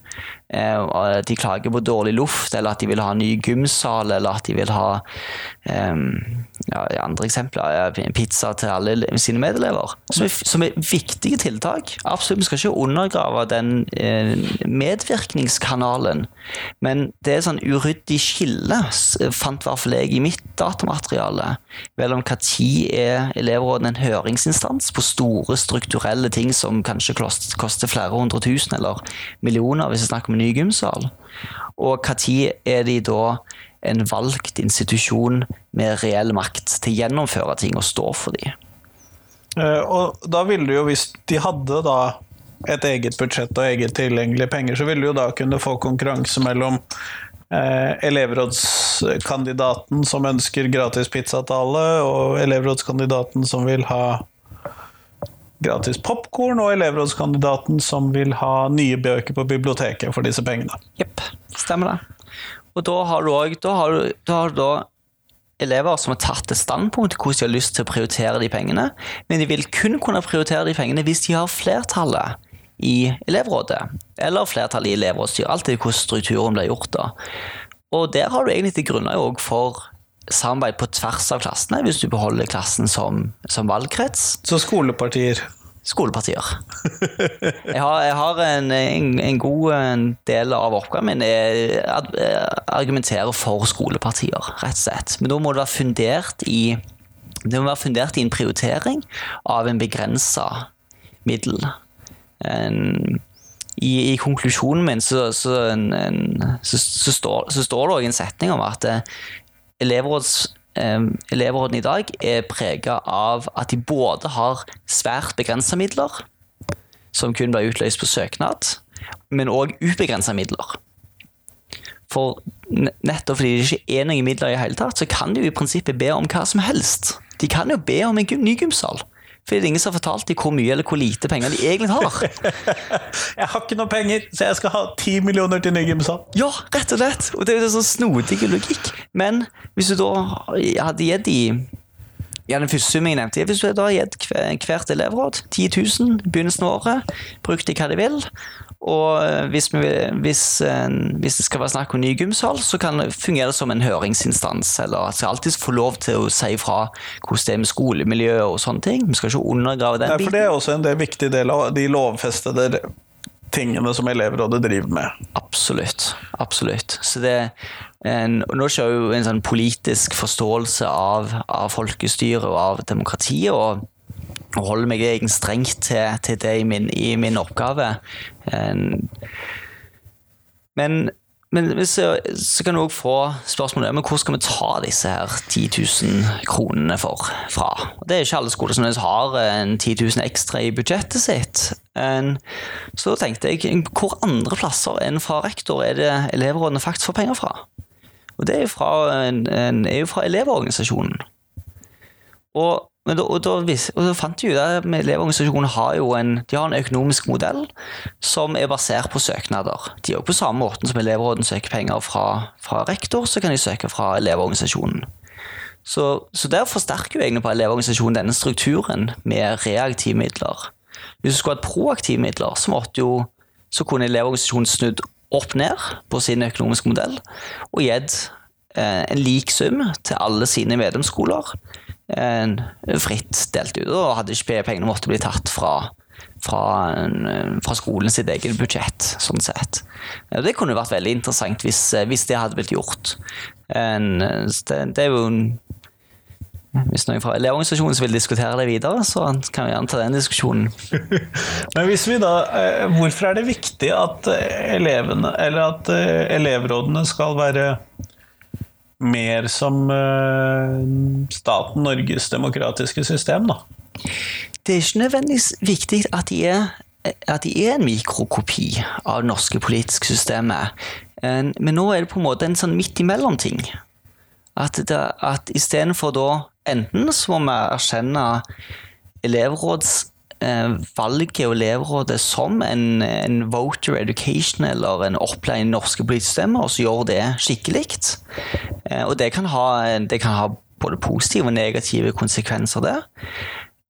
[0.53, 4.45] Eh, de klager på dårlig luft, eller at de vil ha ny gymsal, eller at
[4.45, 4.99] de vil ha
[5.65, 6.03] um,
[6.69, 9.95] ja, andre eksempler, pizza til alle sine medelever.
[10.13, 11.95] Som er, som er, viktige tiltak.
[12.05, 14.35] Absolutt, Vi skal ikke undergrave den eh,
[14.67, 16.27] medvirkningskanalen.
[16.85, 18.77] Men det er sånn uryddig skille,
[19.33, 21.55] fant i hvert fall jeg i mitt datamateriale,
[21.97, 28.39] mellom når er elevrådene en høringsinstans på store strukturelle ting som kanskje koster flere hundre
[28.43, 29.01] tusen eller
[29.45, 31.09] millioner, hvis vi snakker om en ny gymsal.
[31.75, 33.37] Og når er de da
[33.85, 35.43] en valgt institusjon
[35.77, 38.55] med reell makt til å gjennomføre ting og stå for dem?
[39.55, 41.99] Eh, og da ville jo, hvis de hadde da
[42.71, 46.41] et eget budsjett og eget tilgjengelige penger, så ville du jo da kunne få konkurranse
[46.43, 46.79] mellom
[47.53, 54.05] eh, elevrådskandidaten som ønsker gratis pizza til alle, og elevrådskandidaten som vil ha
[55.63, 60.75] gratis popkorn, og elevrådskandidaten som vil ha nye bøker på biblioteket for disse pengene.
[60.99, 61.23] Jepp,
[61.55, 62.33] stemmer det.
[62.75, 63.73] Og da har du òg da,
[64.27, 64.71] da, har du da
[65.63, 68.51] elever som har tatt et standpunkt til hvordan de har lyst til å prioritere de
[68.51, 68.89] pengene,
[69.31, 72.41] men de vil kun kunne prioritere de pengene hvis de har flertallet
[72.83, 73.79] i elevrådet,
[74.19, 76.91] eller flertallet i elevrådsstyret, alltid hvordan strukturen blir gjort.
[76.91, 77.05] da.
[77.95, 79.79] Og der har du egentlig til grunnlag for
[80.31, 84.39] samarbeid på tvers av klassene, hvis du beholder klassen som, som valgkrets.
[84.47, 85.41] Så skolepartier.
[85.85, 86.41] Skolepartier.
[87.69, 91.99] Jeg har, jeg har en, en, en, god del av oppgaven min er å
[92.73, 95.19] argumentere for skolepartier, rett og slett.
[95.21, 96.77] Men da må det være fundert i
[97.45, 99.03] det må være fundert i en prioritering
[99.53, 100.47] av en begrensa
[101.29, 101.59] middel.
[102.41, 103.19] En,
[103.75, 105.89] i, i, konklusjonen min så, så, en,
[106.65, 108.87] så, så står, står, det òg en setning om at
[109.83, 116.23] elevråds, eh, elevrådene i dag er prega av at de både har svært begrensa midler,
[117.15, 118.77] som kun ble utløst på søknad,
[119.29, 120.77] men òg ubegrensa midler.
[122.11, 122.41] For
[123.05, 125.55] nettopp fordi det ikke er noen midler i hele tatt, så kan de jo i
[125.55, 127.15] prinsippet be om hva som helst.
[127.41, 129.01] De kan jo be om en ny gymsal.
[129.45, 131.59] Fordi det er ingen som har fortalt dem hvor mye eller hvor lite penger de
[131.69, 132.15] egentlig har.
[133.39, 136.23] jeg har ikke noe penger, så jeg skal ha ti millioner til ny gymsal.
[136.33, 137.29] Ja, rett og slett.
[137.37, 138.89] Og det er jo sånn snodig logikk.
[139.13, 139.43] Men
[139.77, 140.09] hvis du da
[140.87, 141.39] hadde gitt de
[142.49, 146.19] ja, den første summen jeg nevnte, Hvis du da har gitt hvert elevråd 10 000
[146.25, 148.19] i begynnelsen av året, bruk de hva de vil,
[148.85, 149.89] og eh, hvis, vi,
[150.21, 150.89] hvis, eh,
[151.21, 154.75] hvis, det skal være snakk om ny gymsal, så kan det fungere som en høringsinstans.
[154.83, 156.83] Eller at skal alltid få lov til å si fra
[157.25, 159.07] hvordan det er med skolemiljø og sånne ting.
[159.09, 160.21] Vi skal ikke undergrave den biten.
[160.21, 162.69] Nei, for Det er også en del viktig del av de lovfestede
[163.53, 165.25] tingene som elevrådet driver med.
[165.37, 166.13] Absolutt.
[166.39, 166.97] Absolutt.
[167.05, 167.35] Så det,
[168.05, 173.53] en, nå skjer jo en sånn politisk forståelse av, av folkestyret og av demokratiet.
[173.53, 173.85] og
[174.55, 177.89] og holder meg egentlig strengt til, til det i min, i min oppgave.
[180.79, 181.09] Men,
[181.55, 183.15] men så, så, kan du òg få
[183.47, 187.69] spørsmålet men hvor skal vi ta disse her 10 000 kronene for, fra.
[188.03, 191.63] Det er ikke alle skoler som har en 10 000 ekstra i budsjettet sitt.
[191.95, 197.19] Så da tenkte jeg hvor andre plasser enn fra rektor er det elevrådene faktisk får
[197.21, 197.53] penger fra?
[198.35, 198.91] Og det er jo fra,
[199.23, 201.21] er jo fra Elevorganisasjonen.
[202.55, 206.65] Og da, og, da, og da fant vi ut at Elevorganisasjonen har jo en, har
[206.65, 207.67] en økonomisk modell
[208.17, 209.91] som er basert på søknader.
[210.01, 213.53] De er jo På samme måten som elevråden søker penger fra, fra rektor, så kan
[213.53, 215.05] de søke fra Elevorganisasjonen.
[215.85, 220.71] Så, så der forsterker jo egentlig på Elevorganisasjonen denne strukturen med reaktive midler.
[221.21, 223.25] Hvis du skulle hatt proaktive midler, så, jo,
[223.69, 225.77] så kunne Elevorganisasjonen snudd opp ned
[226.09, 227.19] på sin økonomiske modell
[227.71, 228.31] og gitt
[228.77, 231.53] eh, en lik sum til alle sine medlemsskoler
[232.05, 235.89] fritt delt ut, og hadde ikke pengene måtte bli tatt fra,
[236.45, 236.61] fra,
[237.65, 239.81] fra skolen sitt eget budsjett, sånn sett.
[240.29, 243.15] Det kunne vært veldig interessant hvis, hvis det hadde blitt gjort.
[243.65, 245.25] Det, det er jo
[246.91, 250.65] hvis noen fra Elevorganisasjonen vil diskutere det videre, så kan vi gjerne ta den diskusjonen.
[251.75, 257.05] Men hvis vi da, eh, Hvorfor er det viktig at elevene, eller at eh, elevrådene
[257.07, 257.67] skal være
[259.03, 263.61] mer som uh, staten Norges demokratiske system, da.
[264.65, 266.67] Det er ikke nødvendigvis viktig at de er,
[267.03, 268.71] at de er en mikrokopi
[269.05, 270.73] av det norske politiske systemet.
[271.21, 273.61] Men nå er det på en måte en sånn midt imellom-ting.
[274.57, 276.27] At, det, at istedenfor da
[276.65, 278.23] Enten så må vi erkjenne
[279.25, 280.14] elevråds Eh,
[280.97, 286.69] valget og elevrådet som en, en, voter education eller en opplæring i norske politiske og
[286.69, 287.85] så gjør det skikkelig.
[288.91, 290.47] Eh, og det kan, ha, det kan ha
[290.79, 292.97] både positive og negative konsekvenser, det.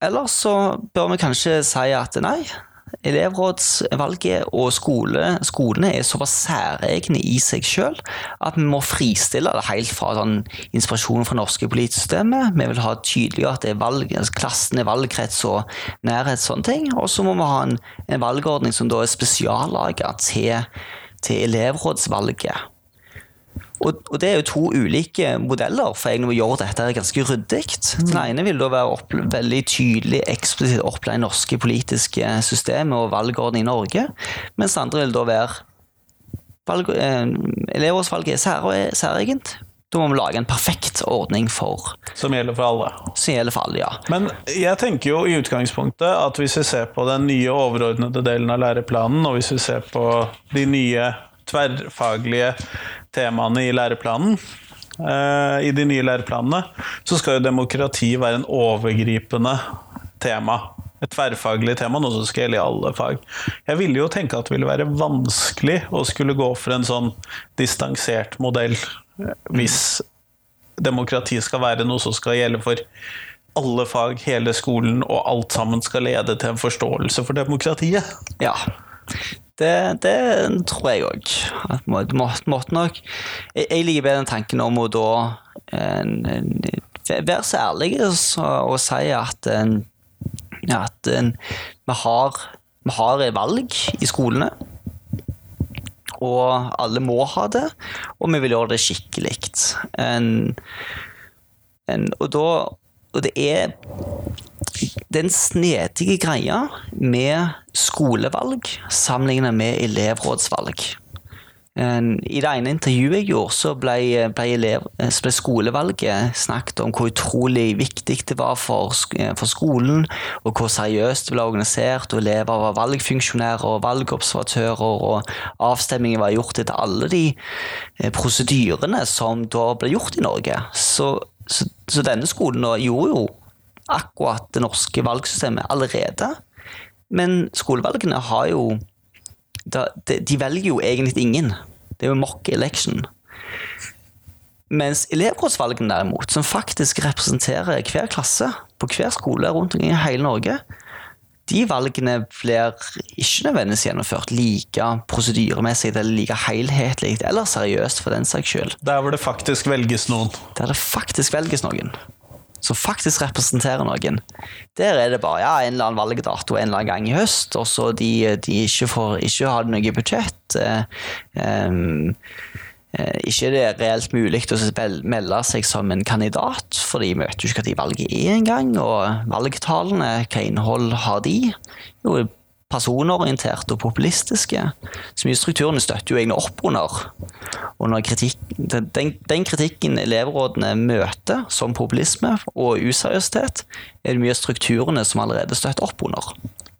[0.04, 2.46] Eller så bør vi kanskje si at nei,
[3.04, 8.02] elevrådsvalget og skole, skolene er såpass særegne i seg selv
[8.46, 10.38] at vi må fristille det helt fra sånn
[10.76, 12.56] inspirasjon fra norske politisystemet.
[12.58, 15.66] Vi vil ha tydelig at det er valg, altså klassen er valgkrets og
[16.08, 16.88] nærhet, sånne ting.
[16.96, 17.78] Og så må vi ha en,
[18.08, 20.66] en valgordning som da er spesiallaga til,
[21.26, 22.75] til elevrådsvalget.
[23.84, 27.64] Og, og, det er jo to ulike modeller for egentlig å gjøre dette ganske ryddig.
[27.76, 28.08] Mm.
[28.12, 33.14] Den ene vil da være opp, veldig tydelig eksplisitt opplært i norske politiske systemer og
[33.16, 34.08] valgordning i Norge,
[34.56, 35.64] mens den andre vil da være
[36.66, 37.24] valg, eh,
[37.78, 39.58] elevårsvalget er særegent.
[39.94, 43.14] Da må vi lage en perfekt ordning for Som gjelder for alle?
[43.16, 43.92] Som gjelder for alle, ja.
[44.12, 48.52] Men jeg tenker jo i utgangspunktet at hvis vi ser på den nye overordnede delen
[48.52, 50.04] av læreplanen, og hvis vi ser på
[50.56, 51.14] de nye
[51.50, 52.54] tverrfaglige
[53.16, 54.38] temaene i læreplanen,
[55.00, 56.64] eh, i de nye læreplanene,
[57.04, 59.58] så skal jo demokrati være en overgripende
[60.24, 60.60] tema.
[61.04, 63.22] Et tverrfaglig tema, noe som skal gjelde i alle fag.
[63.68, 67.12] Jeg ville jo tenke at det ville være vanskelig å skulle gå for en sånn
[67.60, 68.78] distansert modell
[69.54, 70.02] hvis
[70.82, 72.82] demokrati skal være noe som skal gjelde for
[73.56, 78.04] alle fag, hele skolen, og alt sammen skal lede til en forståelse for demokratiet.
[78.44, 78.56] Ja.
[79.56, 80.16] Det, det
[80.68, 81.34] tror jeg òg.
[81.88, 82.18] Måtte,
[82.52, 82.98] måtte nok
[83.56, 85.10] Jeg, jeg liker bedre den tanken om å da
[85.76, 86.18] en,
[87.08, 89.78] være så ærlig og, si at, en,
[90.74, 91.32] at en,
[91.88, 92.40] vi, har,
[92.84, 94.50] vi har valg i skolene.
[96.24, 97.66] Og alle må ha det,
[98.20, 99.36] og vi vil gjøre det skikkelig.
[102.20, 103.76] Og, og det er
[105.14, 110.96] den snedige greia med skolevalg sammenlignet med elevrådsvalg.
[111.76, 113.98] I det ene intervjuet jeg gjorde, så ble,
[114.32, 120.06] ble, elev, ble, skolevalget snakket om hvor utrolig viktig det var for, for, skolen,
[120.48, 125.28] og hvor seriøst det ble organisert, og elever var valgfunksjonærer og valgobservatører, og
[125.60, 130.62] avstemninger var gjort etter alle de eh, prosedyrene som da ble gjort i Norge.
[130.72, 133.26] Så, så, så denne skolen gjorde jo
[133.92, 136.34] akkurat det norske valgsystemet allerede,
[137.14, 138.64] men skolevalgene har jo
[139.66, 141.54] de, de, velger jo egentlig ingen.
[141.98, 143.06] Det er jo mock election.
[144.70, 148.50] Mens elevrådsvalgene derimot, som faktisk representerer hver klasse
[148.82, 150.58] på hver skole rundt omkring i hele Norge,
[151.50, 152.74] de valgene blir
[153.22, 158.78] ikke nødvendigvis gjennomført like prosedyremessig eller like helhetlig eller seriøst for den saks skyld.
[158.82, 160.34] Der hvor det faktisk velges noen.
[160.58, 161.94] Der det faktisk velges noen
[162.66, 164.20] som faktisk representerer noen.
[164.80, 167.56] Der er det bare ja, en eller annen valgdato en eller annen gang i høst,
[167.60, 168.12] og så de,
[168.46, 170.60] de ikke, får, ikke har noe budsjett.
[171.38, 172.16] Um,
[173.28, 174.58] ikke det er reelt mulig å
[175.04, 178.72] melde seg som en kandidat, for de møter jo ikke hva de valget er engang.
[178.80, 181.38] Og valgtalene, hva innhold har de?
[182.06, 182.24] Jo,
[182.72, 184.64] personorienterte og populistiske.
[185.14, 186.98] Så mye strukturene støtter jo egentlig opp under.
[187.80, 188.90] under kritikk, den,
[189.30, 193.66] den, kritikken elevrådene møter som populisme og useriøsitet,
[194.04, 196.34] er det mye strukturene som allerede støtter opp under.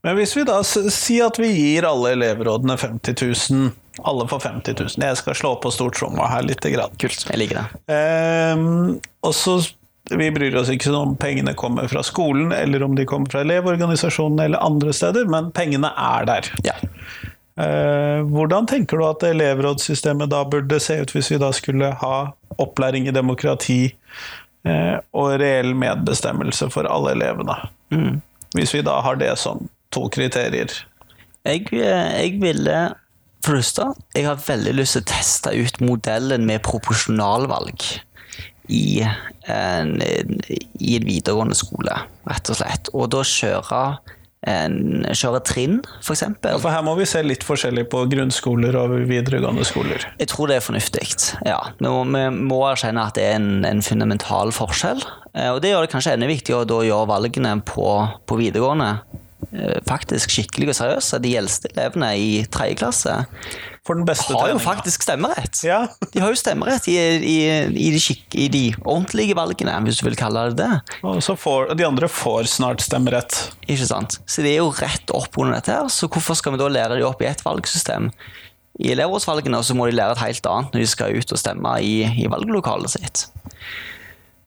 [0.06, 3.18] Men hvis vi da sier at vi gir alle elevrådene 50
[3.52, 5.08] 000 alle får 50 000.
[5.08, 6.66] Jeg skal slå på stortromma her litt.
[7.00, 7.96] Kult, jeg liker det.
[8.58, 9.62] Um, og så
[10.10, 14.44] vi bryr oss ikke om pengene kommer fra skolen, eller om de kommer fra Elevorganisasjonen
[14.46, 16.50] eller andre steder, men pengene er der.
[16.68, 16.76] Ja.
[17.56, 22.16] Eh, hvordan tenker du at elevrådssystemet da burde se ut hvis vi da skulle ha
[22.62, 23.80] opplæring i demokrati
[24.68, 27.58] eh, og reell medbestemmelse for alle elevene?
[27.96, 28.20] Mm.
[28.56, 29.66] Hvis vi da har det som
[29.96, 30.70] to kriterier.
[31.48, 32.78] Jeg, eh, jeg ville
[33.46, 33.84] for det første,
[34.18, 37.84] jeg har veldig lyst til å teste ut modellen med proporsjonalvalg
[38.74, 39.06] i
[39.52, 41.96] en, i en videregående skole,
[42.30, 42.92] rett og slett.
[42.94, 43.82] Og da kjøre
[44.46, 44.78] en,
[45.10, 46.24] kjøre trinn, f.eks.
[46.46, 50.06] Ja, for her må vi se litt forskjellig på grunnskoler og videregående skoler.
[50.22, 51.08] Jeg tror det er fornuftig.
[51.48, 51.60] Ja.
[51.80, 55.02] Vi må, vi må erkjenne at det er en, en, fundamental forskjell.
[55.34, 57.90] Eh, og det gjør det kanskje enda viktigere å gjøre valgene på,
[58.30, 58.94] på videregående
[59.56, 61.22] Eh, faktisk skikkelig og seriøse.
[61.24, 63.16] De eldste elevene i tredje klasse
[63.86, 65.60] har jo faktisk stemmerett.
[65.66, 65.84] Ja.
[66.14, 67.36] de har jo stemmerett i, i,
[67.70, 70.98] i, de skikk, i, de ordentlige valgene, hvis du vil kalle det det.
[71.06, 73.38] Og så får, De andre får snart stemmerett.
[73.68, 74.20] Ikke sant.
[74.26, 77.00] Så det er jo rett opp under dette her, så hvorfor skal vi da lære
[77.00, 78.10] de opp i ett valgsystem?
[78.82, 81.78] I elevrådsvalgene så må de lære et helt annet når de skal ut og stemme
[81.80, 81.96] i,
[82.26, 83.28] i valglokalet sitt.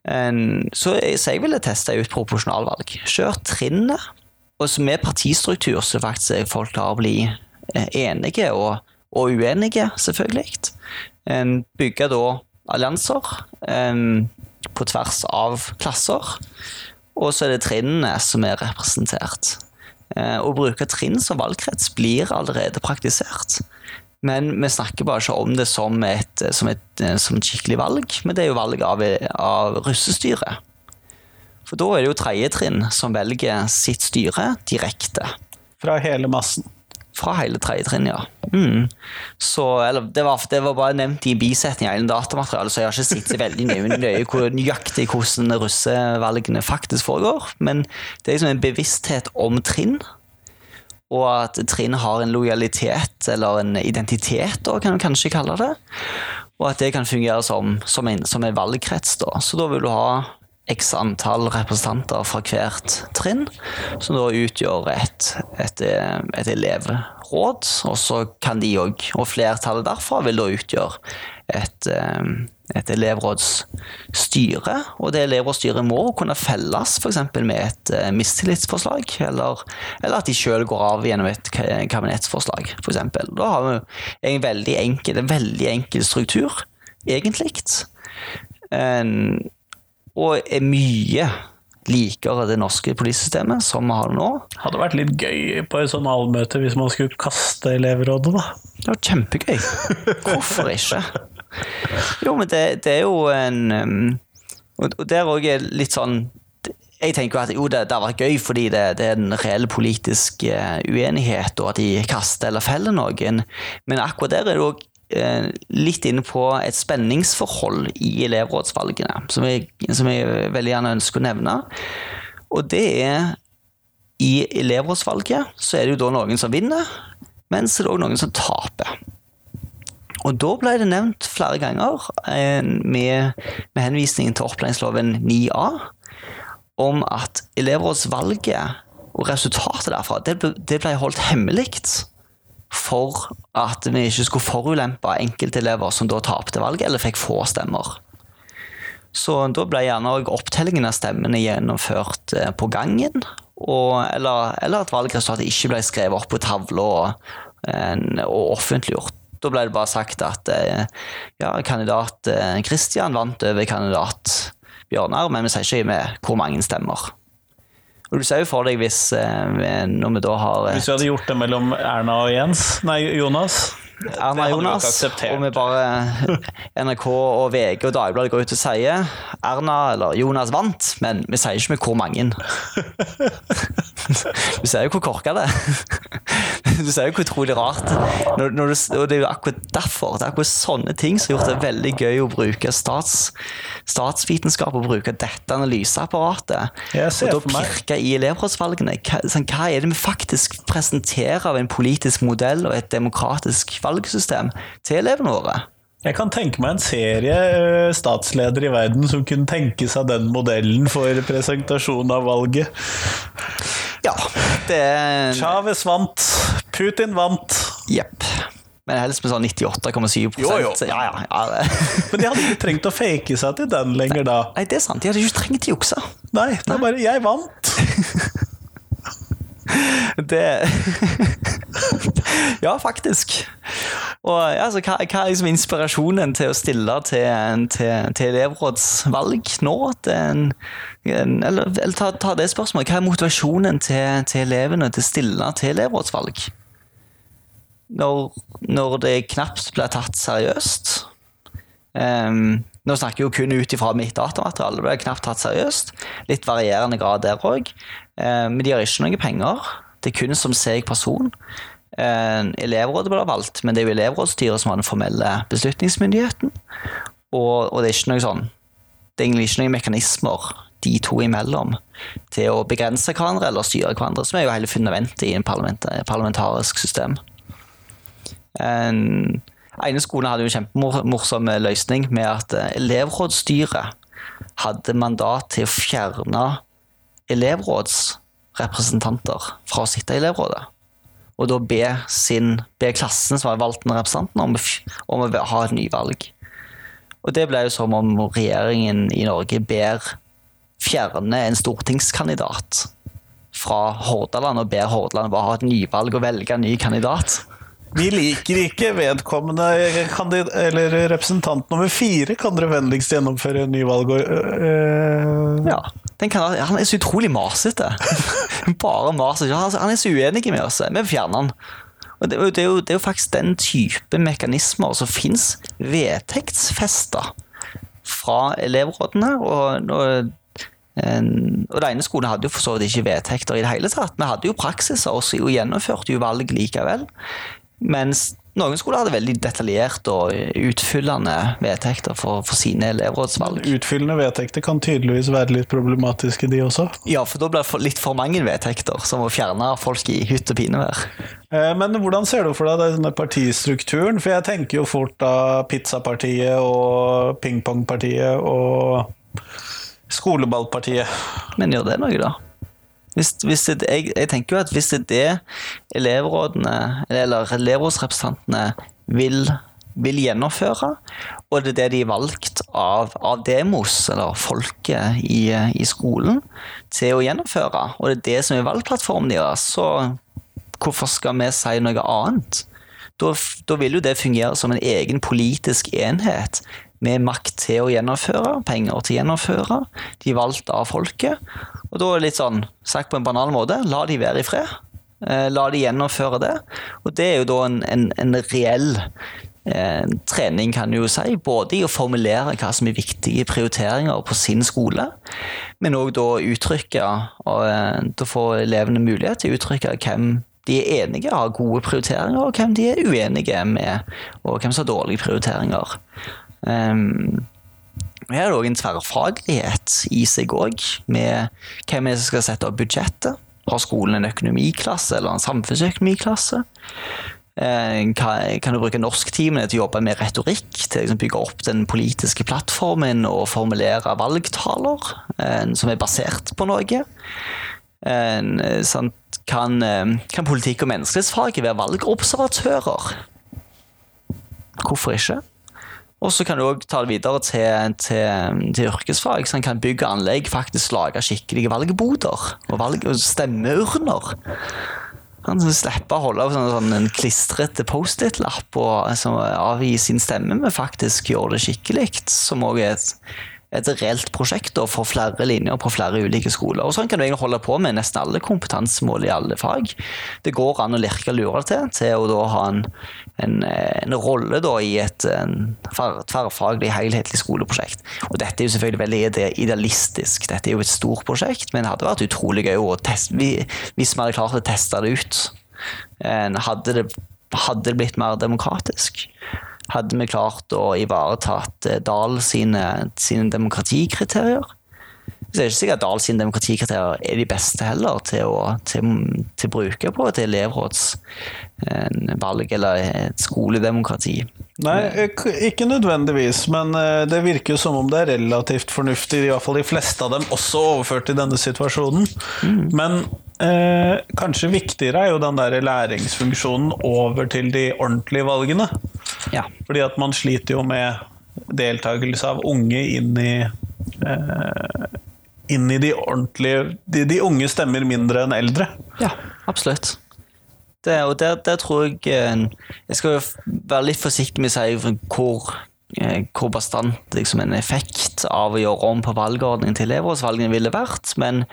[0.09, 2.93] Så, så jeg ville teste ut proporsjonalvalg.
[3.09, 4.11] Kjør trinnet
[4.59, 8.81] og så med partistruktur så faktisk folk klarer å bli eh, enige og,
[9.17, 10.75] og uenige, selvfølgelig.
[11.79, 12.23] bygger da
[12.69, 13.31] allianser
[14.75, 16.37] på tvers av klasser.
[17.19, 19.57] Og så er det trinnene som er representert.
[20.17, 23.59] Eh, å bruke trinn som valgkrets blir allerede praktisert.
[24.25, 28.17] Men vi snakker bare ikke om det som et, som et, som et skikkelig valg,
[28.27, 29.05] men det er jo valg av,
[29.39, 30.65] av russestyret.
[31.69, 35.27] For da er det jo tredje trinn som velger sitt styre direkte.
[35.79, 36.67] Fra hele massen?
[37.19, 38.21] Fra hele tredje trinn, ja.
[38.53, 38.87] Mm.
[39.43, 42.97] Så, eller, det, var, det, var, bare nevnt i bisetning av datamaterialet, så jeg har
[42.97, 43.67] ikke sittet veldig
[43.99, 47.51] nøye hvor nøyaktig hvordan russevalgene faktisk foregår.
[47.59, 47.83] Men
[48.23, 49.99] det er liksom en bevissthet om trinn.
[51.09, 55.73] Og at trinn har en lojalitet, eller en identitet, da, kan du kanskje kalle det.
[56.59, 59.17] Og at det kan fungere som, som, en, som en valgkrets.
[59.23, 59.39] Da.
[59.45, 60.38] Så da vil du ha
[60.69, 63.47] x antall representanter fra hvert trinn,
[64.03, 67.73] som da utgjør et, et, et elevråd.
[67.89, 71.01] Og så kan de òg, og flertallet derfra vil da utgjøre
[71.57, 71.89] et,
[72.77, 74.77] et elevrådsstyre.
[75.01, 77.21] Og det elevrådsstyret må kunne felles f.eks.
[77.41, 79.65] med et eh, mistillitsforslag, eller,
[80.03, 83.01] eller at de sjøl går av gjennom et kabinettsforslag, f.eks.
[83.33, 83.77] Da har vi
[84.35, 86.65] en veldig enkel, en veldig enkel struktur,
[87.09, 87.55] egentlig.
[88.71, 89.05] eh,
[90.19, 91.29] og er mye
[91.89, 94.29] likere det norske politisystemet som vi har nå.
[94.61, 98.45] Hadde vært litt gøy på et sånt allmøte hvis man skulle kaste elevrådet, da.
[98.79, 99.61] Det var kjempegøy.
[100.27, 101.03] Hvorfor ikke?
[102.27, 104.19] Jo, men det, det er jo en um,
[104.85, 106.19] Og der òg er litt sånn
[107.01, 109.65] Jeg tenker at jo, det, det har vært gøy fordi det, det er en reell
[109.71, 113.45] politisk eh, uenighet, og at de kaster eller feller noen.
[113.87, 119.71] Men akkurat der er det òg litt inne på et spenningsforhold i elevrådsvalgene, som jeg,
[119.89, 121.55] som jeg veldig gjerne ønsker å nevne.
[122.53, 123.31] Og det er
[124.21, 126.89] i elevrådsvalget så er det jo da noen som vinner,
[127.53, 128.99] mens det er òg noen som taper.
[130.27, 133.39] Og da ble det nevnt flere ganger, eh, med,
[133.75, 135.69] med henvisning til opplæringsloven 9a,
[136.79, 138.85] om at elevrådsvalget
[139.19, 141.71] og resultatet derfra det ble, det ble holdt hemmelig
[142.75, 147.97] for at vi ikke skulle forulempe enkeltelever som da tapte valget, eller fikk få stemmer.
[149.17, 153.25] Så da ble gjerne òg opptellingen av stemmene gjennomført eh, på gangen,
[153.59, 157.31] og, eller, eller at valgresultatet ikke ble skrevet opp på tavla og,
[157.67, 159.17] og offentliggjort.
[159.43, 160.85] Da ble det bare sagt at eh,
[161.43, 162.31] ja, kandidat
[162.67, 164.53] Kristian vant over kandidat
[164.89, 167.11] Bjørnar, men vi sier ikke med hvor mange stemmer.
[168.11, 170.93] Og du ser jo for deg hvis eh, når vi da har et- Hvis vi
[170.95, 173.75] hadde gjort det mellom Erna og Jens, nei, Jonas
[174.07, 175.81] Erna Jonas, og vi bare
[176.79, 179.09] NRK og VG og Dagbladet går ut og sier
[179.43, 182.29] Erna eller Jonas vant, men vi sier ikke med hvor mange.
[184.09, 185.53] Du ser jo hvor korka det er.
[186.79, 187.91] Du ser jo hvor utrolig rart.
[188.39, 190.15] Når, når du, og det er jo akkurat derfor.
[190.17, 193.17] Det er akkurat sånne ting som har gjort det veldig gøy å bruke stats,
[193.89, 196.71] statsvitenskap og bruke dette analyseapparatet.
[196.95, 198.95] Og da pirke i elevrådsvalgene.
[199.03, 203.79] Hva, sånn, hva er det vi faktisk presenterer av en politisk modell og et demokratisk
[203.89, 204.53] valgsystem
[204.87, 205.57] til elevene våre?
[206.07, 210.29] Jeg kan tenke meg en serie eh, statsledere i verden som kunne tenke seg den
[210.31, 212.71] modellen for presentasjon av valget.
[214.07, 214.15] Ja,
[214.69, 216.23] det er Chávez vant,
[216.71, 217.59] Putin vant.
[217.91, 218.23] Jepp.
[218.89, 220.71] Men helst med sånn 98,7 Jo, jo.
[220.89, 221.65] Ja, ja, ja.
[222.13, 224.39] Men de hadde ikke trengt å fake seg til den lenger da.
[224.57, 225.03] Nei, det er sant.
[225.03, 225.99] De hadde ikke trengt å jukse.
[226.31, 227.75] Nei, det er bare 'jeg vant'.
[230.29, 230.47] Det
[232.63, 233.49] Ja, faktisk.
[234.27, 237.27] Og altså, hva, hva er liksom inspirasjonen til å stille til,
[237.75, 239.75] til, til elevrådsvalg nå?
[240.13, 240.49] En,
[241.09, 242.91] en, eller eller ta, ta det spørsmålet.
[242.91, 246.49] Hva er motivasjonen til, til elevene til å stille til elevrådsvalg?
[247.99, 250.99] Når, når det knapt blir tatt seriøst.
[251.97, 254.77] Um, nå snakker jeg jo kun ut ifra mitt datamateriale.
[254.77, 255.95] Det ble knapt tatt seriøst.
[256.29, 257.73] Litt varierende grad der òg.
[258.19, 259.73] men de har ikke noe penger.
[260.03, 261.33] Det er kun som seg person.
[261.97, 266.49] Eh, elevrådet ble valgt, men det er jo elevrådsstyret som har den formelle beslutningsmyndigheten.
[267.33, 270.41] Og, og det er ikke noe sånn Det er egentlig ikke noen mekanismer
[270.87, 271.71] de to imellom
[272.33, 276.79] til å begrense hverandre eller styre hverandre, som er jo hele fundamentet i parlament, parlamentarisk
[276.79, 277.17] system.
[278.63, 278.99] En,
[279.83, 283.87] ene skolen hadde jo en kjempemorsom løsning med at eh, elevrådsstyret
[284.63, 286.45] hadde mandat til å fjerne
[287.33, 290.63] elevrådsrepresentanter fra å sitte i elevrådet.
[291.39, 294.57] Og da be, sin, be klassen som har valgt den representanten, om,
[295.07, 296.31] om å ha et nyvalg.
[297.23, 300.03] Og det ble jo som om regjeringen i Norge ber
[300.83, 302.87] fjerne en stortingskandidat
[303.59, 307.41] fra Hordaland og ber Hordaland bare ha et nyvalg og velge en ny kandidat.
[307.97, 309.65] Vi liker ikke vedkommende
[310.13, 312.37] kandid eller representant nummer fire.
[312.39, 314.13] Kan dere vennligst gjennomføre en ny valg?
[314.13, 315.81] Uh, Ja,
[316.19, 317.91] kan, Han er så utrolig masete.
[318.83, 319.53] Bare maser.
[319.55, 320.83] Han han er så uenig med oss.
[320.85, 321.53] Vi fjerner han.
[322.19, 327.23] Og det, det, er jo, det er jo faktisk den type mekanismer som fins vedtektsfesta
[328.03, 329.37] fra elevrådene.
[329.39, 330.33] Og, og,
[330.99, 334.19] og den ene skolen hadde jo for så vidt ikke vedtekter i det hele tatt.
[334.19, 337.07] Vi hadde jo praksiser og gjennomførte jo valg likevel.
[337.79, 343.61] Mens noen skoler hadde veldig detaljert og utfyllende vedtekter for, for sine elevrådsvalg.
[343.71, 346.89] Utfyllende vedtekter kan tydeligvis være litt problematiske, de også.
[347.07, 350.51] Ja, for da blir det litt for mange vedtekter, som å fjerne folk i hytt
[350.51, 351.05] og pinevær.
[351.55, 354.19] Eh, Men hvordan ser du for deg denne partistrukturen?
[354.19, 359.07] For jeg tenker jo fort da Pizzapartiet og Pingpongpartiet og
[360.11, 361.07] Skoleballpartiet.
[361.63, 362.35] Men gjør det noe, da?
[363.19, 368.77] Hvis, hvis det, jeg, jeg tenker jo at hvis det er det elevrådene, eller elevrådsrepresentantene
[369.11, 369.51] vil,
[369.99, 370.93] vil gjennomføre,
[371.51, 376.43] og det er det de er valgt av, av demos, eller folket i, i skolen,
[376.95, 380.15] til å gjennomføre, og det er det som er valgplattformen deres, så
[380.79, 382.65] hvorfor skal vi si noe annet?
[383.19, 383.33] Da,
[383.67, 386.61] da vil jo det fungere som en egen politisk enhet
[387.05, 389.81] med makt til å gjennomføre, penger til å gjennomføre.
[390.23, 391.43] De er valgt av folket.
[391.91, 394.47] Og da er det litt sånn, sagt på en banal måte, la de være i
[394.47, 394.79] fred.
[395.27, 396.55] Eh, la de gjennomføre det.
[397.05, 398.91] Og det er jo da en, en, en reell
[399.67, 401.37] eh, trening, kan du jo si.
[401.45, 405.09] Både i å formulere hva som er viktige prioriteringer på sin skole,
[405.83, 407.09] men òg da uttrykke
[407.47, 410.39] og eh, Da får elevene mulighet til å uttrykke hvem
[410.69, 414.11] de er enige har gode prioriteringer, og hvem de er uenige med,
[414.45, 415.97] og hvem som har dårlige prioriteringer.
[416.67, 417.47] Um,
[418.29, 421.49] her er det òg en tverrfaglighet i seg òg, med
[421.89, 423.41] hvem som skal sette opp budsjettet.
[423.69, 426.63] Har skolen en økonomiklasse eller en samfunnsøkonomiklasse?
[427.59, 431.65] Ehm, kan du bruke norsktimene til å jobbe med retorikk, til å liksom bygge opp
[431.67, 435.11] den politiske plattformen og formulere valgtaler
[435.43, 437.03] ehm, som er basert på noe?
[439.49, 439.81] Kan,
[440.31, 443.13] kan politikk- og menneskelighetsfaget være valgobservatører?
[444.85, 445.41] Hvorfor ikke?
[446.19, 449.47] Og så kan du òg ta det videre til, til, til yrkesfag.
[449.47, 454.33] Så en kan bygge anlegg, faktisk lage skikkelige valgboder og, valg, og stemmeurner.
[455.47, 460.75] Han slipper å holde sånn, sånn en klistrete Post-It-lapp og altså, avgi sin stemme, men
[460.75, 462.09] faktisk gjøre det skikkelig.
[462.29, 463.15] Som òg er et
[463.69, 466.87] et reelt prosjekt da, for flere linjer på flere ulike skoler.
[466.87, 469.93] Og Sånn kan du egentlig holde på med nesten alle kompetansemål i alle fag.
[470.47, 472.81] Det går an å lirke lure til til å da ha en,
[473.45, 478.05] en, en rolle da, i et tverrfaglig, helhetlig skoleprosjekt.
[478.31, 480.49] Og Dette er jo selvfølgelig veldig idealistisk.
[480.49, 484.15] Dette er jo et stort prosjekt, men det hadde vært utrolig gøy å teste, hvis
[484.17, 485.43] vi hadde klart å teste det ut.
[486.25, 487.09] Hadde det,
[487.69, 489.29] hadde det blitt mer demokratisk?
[489.93, 491.57] Hadde vi klart å ivareta
[491.89, 492.85] eh, Dahl sine,
[493.21, 494.67] sine demokratikriterier.
[495.49, 498.77] Så er det ikke sikkert at Dahl sine demokratikriterier er de beste heller til å
[498.89, 499.03] til,
[499.57, 504.45] til bruke på et elevrådsvalg eller et skoledemokrati.
[504.85, 505.27] Nei,
[505.67, 509.65] ikke nødvendigvis, men eh, det virker jo som om det er relativt fornuftig, i hvert
[509.65, 512.25] fall de fleste av dem, også overført i denne situasjonen.
[512.63, 512.85] Mm.
[512.95, 513.13] Men
[513.65, 518.87] eh, kanskje viktigere er jo den der læringsfunksjonen over til de ordentlige valgene.
[519.55, 519.65] Ja.
[519.87, 521.19] Fordi at man sliter jo med
[521.75, 525.19] deltakelse av unge inn i eh,
[525.69, 528.89] inn i de ordentlige de, de, unge stemmer mindre enn eldre.
[529.21, 529.33] Ja,
[529.71, 530.17] absolutt.
[531.05, 532.65] Det, og der, der, tror jeg eh,
[533.07, 535.69] Jeg skal være litt forsiktig med å si hvor,
[536.19, 540.93] eh, hvor bastant liksom, en effekt av å gjøre om på valgordningen til elevrådsvalgene ville
[540.95, 541.65] vært, men,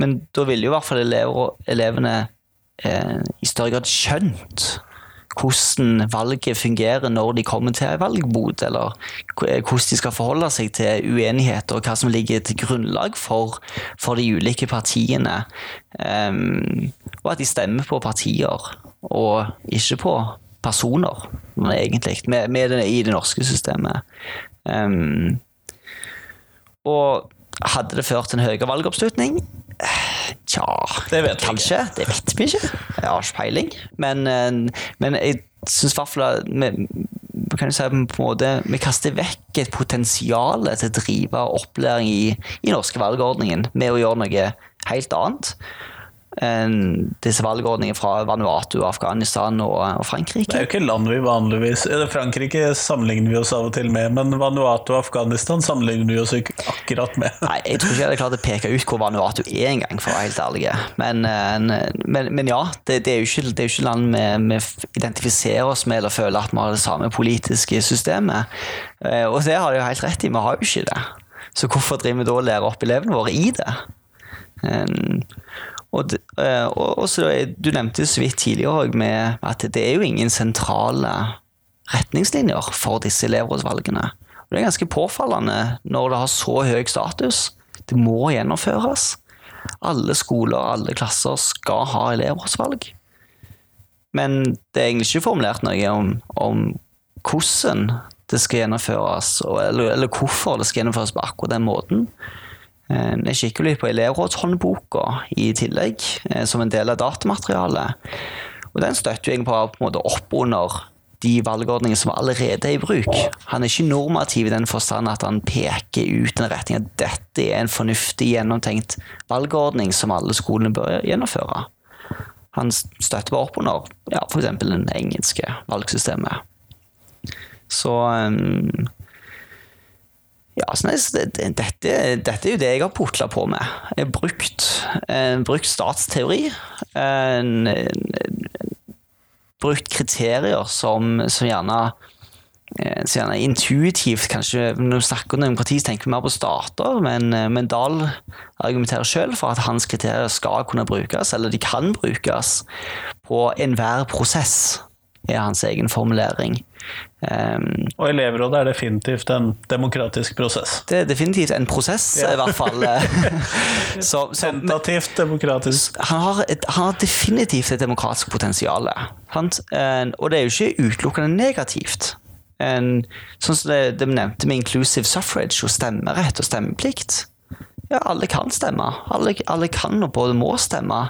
[0.00, 2.14] men da ville jo i hvert fall elever, elevene
[2.86, 4.78] eh, i større grad skjønt
[5.40, 8.94] hvordan valget fungerer når de kommer til en valgbod, eller
[9.38, 13.58] hvordan de skal forholde seg til uenigheter, og hva som ligger til grunnlag for,
[14.00, 15.42] for de ulike partiene.
[15.98, 18.70] Um, og at de stemmer på partier,
[19.02, 20.16] og ikke på
[20.64, 21.28] personer,
[21.72, 24.02] egentlig, med, med den, i det norske systemet.
[24.64, 25.40] Um,
[26.84, 27.30] og
[27.62, 29.38] hadde det ført til en høyere valgoppslutning?
[30.46, 30.66] Tja,
[31.10, 31.80] det vet kanskje.
[31.82, 31.96] Ikke.
[31.98, 32.70] Det vet vi ikke.
[33.00, 33.72] Jeg har ikke peiling.
[33.98, 36.44] Men, eh, men jeg syns fall
[37.58, 42.36] kan si, på en måte, vi kaster vekk et potensial til å drive opplæring i,
[42.62, 44.46] i norske valgordningen med å gjøre noe
[44.90, 45.54] helt annet
[47.24, 50.48] disse valgordningene fra Vanuatu, Afghanistan og, og, Frankrike.
[50.50, 54.16] Det er jo ikke land vi vanligvis Frankrike sammenligner vi oss av og til med,
[54.16, 57.38] men Vanuatu og Afghanistan sammenligner vi oss ikke akkurat med.
[57.46, 60.10] Nei, Jeg tror ikke jeg hadde klart å peke ut hvor Vanuatu er engang, for
[60.10, 60.64] å være helt ærlig.
[60.98, 64.24] Men, men, men ja, det, det, er jo ikke, det er jo ikke land vi,
[64.50, 64.60] vi,
[64.98, 68.50] identifiserer oss med eller føler at vi har det samme politiske systemet.
[69.04, 71.04] Eh, og det har de jo helt rett i, vi har jo ikke det.
[71.54, 73.74] Så hvorfor driver vi da og lærer opp elevene våre i det?
[76.00, 81.12] Eh, og, og Du nevnte så vidt tidligere med at det er jo ingen sentrale
[81.92, 84.08] retningslinjer for disse elevrådsvalgene.
[84.44, 87.52] Og Det er ganske påfallende når det har så høy status.
[87.88, 89.14] Det må gjennomføres.
[89.84, 92.90] Alle skoler og alle klasser skal ha elevrådsvalg.
[94.14, 96.64] Men det er egentlig ikke formulert noe om, om
[97.24, 97.88] hvordan
[98.30, 102.06] det skal gjennomføres, eller, eller, hvorfor det skal gjennomføres på akkurat den måten.
[102.92, 105.04] Eh, jeg kikker litt på elevrådshåndboka
[105.40, 108.10] i tillegg, eh, som en del av datamaterialet.
[108.74, 110.82] Og Den støtter jeg på, på en måte opp under
[111.24, 113.08] de valgordningene som allerede er i bruk.
[113.52, 117.46] Han er ikke normativ i den forstand at han peker ut en retning at dette
[117.46, 118.98] er en fornuftig, gjennomtenkt
[119.32, 121.64] valgordning som alle skolene bør gjennomføre.
[122.58, 124.50] Han støtter bare opp under ja, f.eks.
[124.60, 126.44] det engelske valgsystemet.
[127.72, 127.94] Så
[128.28, 128.86] um,
[130.54, 133.72] ja, altså, dette, dette, er jo det jeg har putla på med.
[133.96, 134.66] Jeg har brukt,
[135.10, 136.46] eh, brukt statsteori.
[136.94, 137.42] Eh,
[139.64, 141.78] brukt kriterier som, som gjerne
[142.78, 146.32] eh, så gjerne intuitivt kanskje Når vi snakker om demokrati, så tenker vi mer på
[146.32, 148.02] stater, men, eh, men Dahl
[148.64, 152.60] argumenterer selv for at hans kriterier skal kunne brukes, eller de kan brukes,
[153.24, 154.82] på enhver prosess,
[155.28, 156.58] er hans egen formulering.
[157.24, 160.82] Um, og elevrådet er definitivt en demokratisk prosess.
[160.88, 162.34] Det er definitivt en prosess, ja.
[162.34, 162.84] i hvert fall.
[164.10, 165.96] så, så, Tentativt demokratisk.
[166.10, 168.90] Han har, et, han har, definitivt et demokratisk potensial.
[169.34, 172.14] Og det er jo ikke utelukkende negativt.
[172.62, 173.06] En,
[173.42, 177.24] sånn som det, det nevnte med inclusive suffrage og stemmerett og stemmeplikt.
[177.90, 178.92] Ja, alle kan stemme.
[179.12, 181.06] Alle, alle kan og både må stemme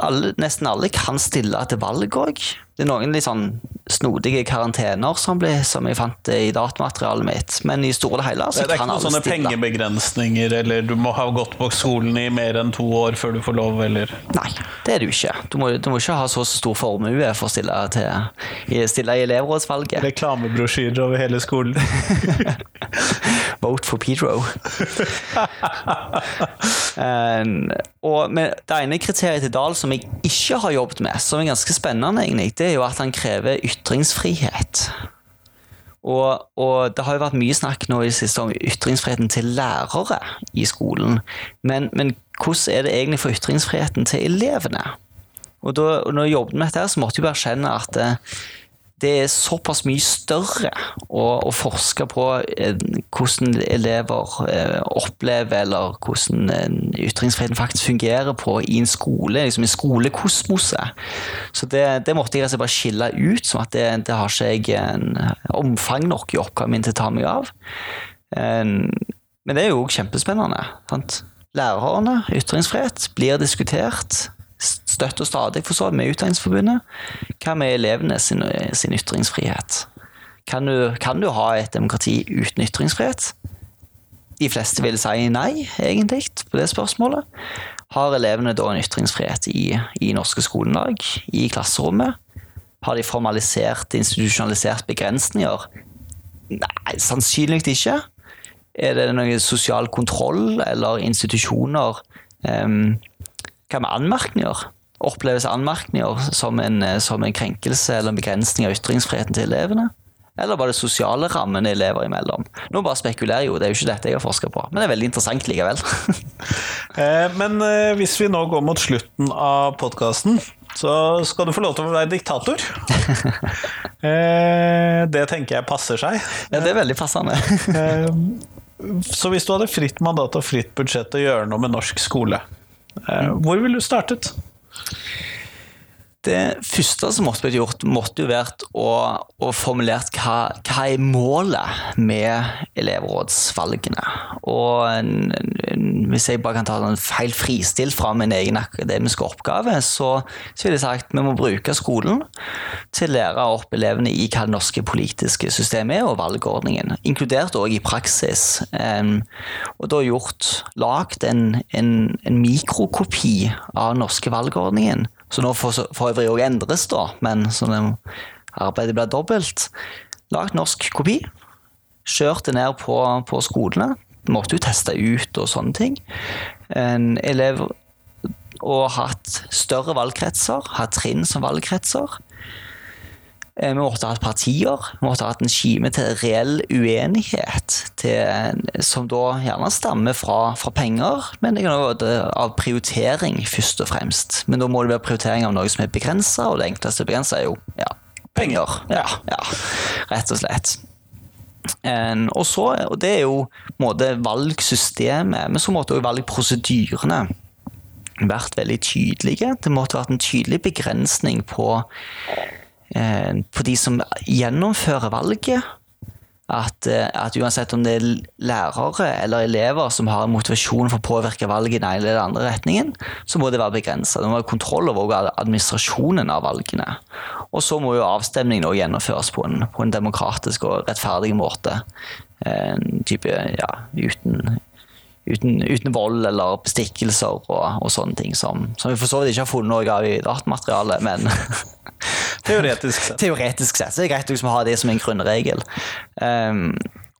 [0.00, 2.40] alle, nesten alle kan stille til valg òg.
[2.74, 7.58] Det er noen litt sånn snodige karantener som, ble, som jeg fant i datamaterialet mitt,
[7.68, 9.20] men i store og hele så det, det kan alle stille.
[9.20, 12.58] Det er ikke noen sånne pengebegrensninger, eller du må ha gått på skolen i mer
[12.58, 14.48] enn to år før du får lov, eller Nei,
[14.86, 15.34] det er du ikke.
[15.52, 19.26] Du må, du må ikke ha så stor formue for å stille, til, stille i
[19.28, 20.00] elevrådsvalget.
[20.08, 21.78] Reklamebrosjyrer over hele skolen.
[23.64, 24.40] Vote for Pedro.
[26.98, 27.70] um,
[28.04, 31.52] og med det ene kriteriet til Dahl som jeg ikke har jobbet med, som er
[31.52, 34.88] ganske spennende, egentlig, det er jo at han krever ytringsfrihet.
[36.04, 39.54] Og, og, det har jo vært mye snakk nå i det siste om ytringsfriheten til
[39.56, 40.18] lærere
[40.52, 41.22] i skolen.
[41.64, 44.84] Men, men hvordan er det egentlig for ytringsfriheten til elevene?
[45.64, 48.36] Og da når jeg jobbet med dette, så måtte jeg bare erkjenne at eh,
[49.02, 50.70] det er såpass mye større
[51.08, 52.24] å, å forske på
[52.54, 52.76] eh,
[53.14, 56.76] hvordan elever eh, opplever, eller hvordan eh,
[57.08, 61.02] ytringsfriheten faktisk fungerer på i en skole, liksom i skolekosmoset.
[61.52, 64.78] Så det, det måtte jeg altså bare skille ut, som at det, det har ikke
[64.78, 65.18] jeg en
[65.50, 67.50] omfang nok i oppgaven min til å ta meg av.
[68.34, 70.62] Men det er jo kjempespennende.
[70.90, 71.20] Sant?
[71.54, 74.24] Lærerne, ytringsfrihet, blir diskutert
[74.60, 76.80] støtt og stadig for så med Utdanningsforbundet.
[77.42, 78.42] Hva med elevene sin,
[78.72, 79.84] sin ytringsfrihet?
[80.46, 83.32] Kan du, kan du, ha et demokrati uten ytringsfrihet?
[84.40, 87.24] De fleste vil si nei, egentlig, på det spørsmålet.
[87.94, 90.98] Har elevene da en ytringsfrihet i, i norske skolelag,
[91.32, 92.18] i klasserommet?
[92.84, 95.68] Har de formalisert, institusjonalisert begrensninger?
[96.50, 98.00] Nei, sannsynligvis ikke.
[98.74, 102.02] Er det noe sosial kontroll eller institusjoner
[102.42, 102.96] um,
[103.74, 104.64] hva med anmerkninger?
[105.04, 109.90] Oppleves anmerkninger som en, eh, som en krenkelse eller en begrensning av ytringsfriheten til elevene?
[110.34, 112.42] Eller var det sosiale rammene elever imellom?
[112.74, 114.64] Nå bare spekulerer jeg jo, det er jo ikke dette jeg har forska på.
[114.72, 115.82] Men det er veldig interessant likevel.
[116.94, 120.36] Eh, men eh, hvis vi nå går mot slutten av podkasten,
[120.78, 120.92] så
[121.26, 122.60] skal du få lov til å være diktator.
[125.16, 126.20] det tenker jeg passer seg.
[126.52, 127.34] Ja, det er veldig passende.
[129.10, 132.38] så hvis du hadde fritt mandat og fritt budsjett å gjøre noe med norsk skole,
[133.40, 134.34] hvor ville du startet?
[136.24, 138.88] Det første som måtte blitt gjort, måtte jo vært å,
[139.20, 144.04] å formulere hva, hva er målet med elevrådsvalgene.
[144.48, 144.88] Og
[146.14, 150.10] hvis jeg bare kan ta en feil fristilt fra min egen akademiske oppgave, så,
[150.54, 152.22] så vil jeg sagt vi må bruke skolen
[152.94, 156.96] til å lære opp elevene i hva det norske politiske systemet er, og valgordningen.
[157.04, 158.62] Inkludert òg i praksis.
[158.72, 161.92] Og da gjort lagd en, en,
[162.24, 167.48] en mikrokopi av den norske valgordningen så nå får for øvrig òg endres, da, men
[167.50, 167.66] så
[168.54, 169.68] arbeidet blir dobbelt.
[170.34, 171.18] Lagd norsk kopi.
[172.06, 173.94] Kjørt det ned på, på skolene.
[174.30, 175.96] Måtte jo teste ut og sånne ting.
[176.70, 177.64] En elev
[178.64, 182.20] og hatt større valgkretser, hatt trinn som valgkretser.
[183.56, 187.76] Eh, vi måtte ha hatt partier, vi måtte ha hatt en kime til reell uenighet,
[188.00, 194.40] til, som da gjerne stammer fra, fra penger, men av prioritering, først og fremst.
[194.50, 197.38] Men da må det være prioritering av noe som er begrensa, og det enkleste begrensa
[197.38, 197.92] er jo ja,
[198.34, 198.74] penger.
[198.90, 199.38] Ja, ja,
[200.10, 200.74] rett og slett.
[201.86, 203.46] En, og, så, og det er jo
[203.78, 207.22] måte, valgsystemet, men så måtte også valgprosedyrene
[208.26, 209.54] vært veldig tydelige.
[209.62, 211.70] Det måtte vært en tydelig begrensning på
[212.94, 213.98] på de som
[214.30, 215.64] gjennomfører valget.
[216.52, 218.02] At, eh, at, uansett om det er
[218.44, 222.26] lærere eller elever som har motivasjon for å påvirke valget i den ene eller den
[222.26, 222.90] andre retningen,
[223.24, 224.20] så må det være begrensa.
[224.20, 226.98] Det må være kontroll over administrasjonen av valgene.
[227.48, 231.78] Og så må jo avstemningen også gjennomføres på en, på en demokratisk og rettferdig måte.
[232.44, 234.58] En type, ja, uten,
[235.26, 239.34] uten, uten, vold eller bestikkelser og, og sånne ting som, som, vi for så vidt
[239.34, 241.28] ikke har funnet noe av i datamaterialet, men
[242.44, 243.16] Teoretisk sett.
[243.22, 243.94] Teoretisk sett.
[243.94, 245.62] Så det er greit liksom, å ha det som en grunnregel.
[246.20, 246.74] Um,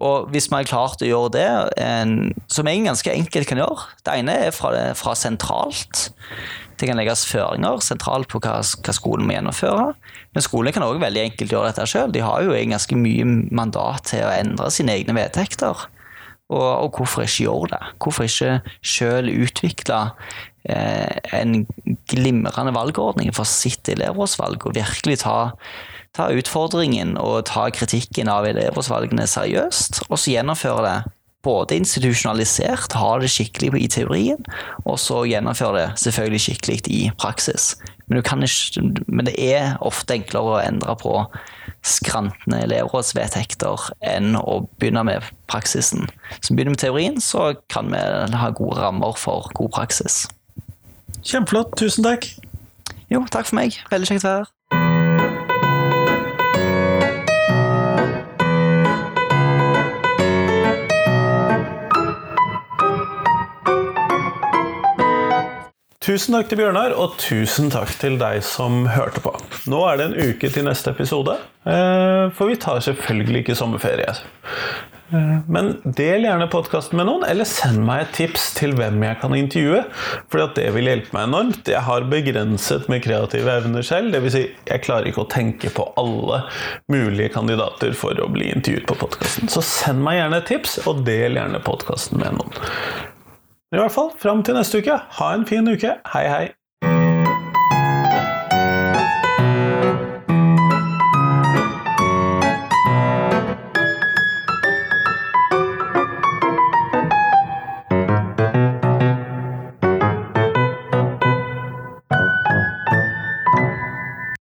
[0.04, 1.48] Og hvis vi har klart å gjøre det,
[1.80, 6.10] en, som jeg ganske enkelt kan gjøre Det ene er fra, fra sentralt.
[6.74, 9.92] Det kan legges føringer sentralt på hva, hva skolen må gjennomføre.
[10.34, 12.12] Men skolene kan òg veldig enkelt gjøre dette sjøl.
[12.12, 15.86] De har jo ganske mye mandat til å endre sine egne vedtekter.
[16.52, 17.82] Og, og hvorfor ikke gjøre det?
[18.02, 20.00] Hvorfor ikke sjøl utvikle
[20.68, 21.64] eh, en
[22.10, 25.38] glimrende valgordning for sitt elevrådsvalg, og virkelig ta,
[26.16, 30.98] ta utfordringen og ta kritikken av elevrådsvalgene seriøst, og så gjennomføre det
[31.44, 34.46] både institusjonalisert, ha det skikkelig i teorien,
[34.84, 37.74] og så gjennomføre det selvfølgelig skikkelig i praksis.
[38.06, 41.14] Men, ikke, men det er ofte enklere å endre på
[41.84, 46.08] skrantende elevrådsvedtekter enn å begynne med praksisen.
[46.40, 48.00] Så begynner vi med teorien, så kan vi
[48.36, 50.24] ha gode rammer for god praksis.
[51.24, 51.76] Kjempeflott.
[51.80, 52.28] Tusen takk.
[53.12, 53.80] Jo, takk for meg.
[53.92, 54.53] Veldig kjekt å være her.
[66.04, 69.30] Tusen takk til Bjørnar, og tusen takk til deg som hørte på.
[69.72, 74.12] Nå er det en uke til neste episode, eh, for vi tar selvfølgelig ikke sommerferie.
[75.14, 79.20] Eh, men del gjerne podkasten med noen, eller send meg et tips til hvem jeg
[79.22, 79.80] kan intervjue.
[80.28, 81.72] For det vil hjelpe meg enormt.
[81.72, 84.12] Jeg har begrenset med kreative evner selv.
[84.12, 84.36] Dvs.
[84.36, 86.42] Si, jeg klarer ikke å tenke på alle
[86.92, 89.48] mulige kandidater for å bli intervjuet på podkasten.
[89.48, 93.12] Så send meg gjerne et tips, og del gjerne podkasten med noen.
[93.74, 94.94] I hvert fall, fram til neste uke.
[95.18, 95.96] Ha en fin uke.
[96.12, 96.44] Hei, hei.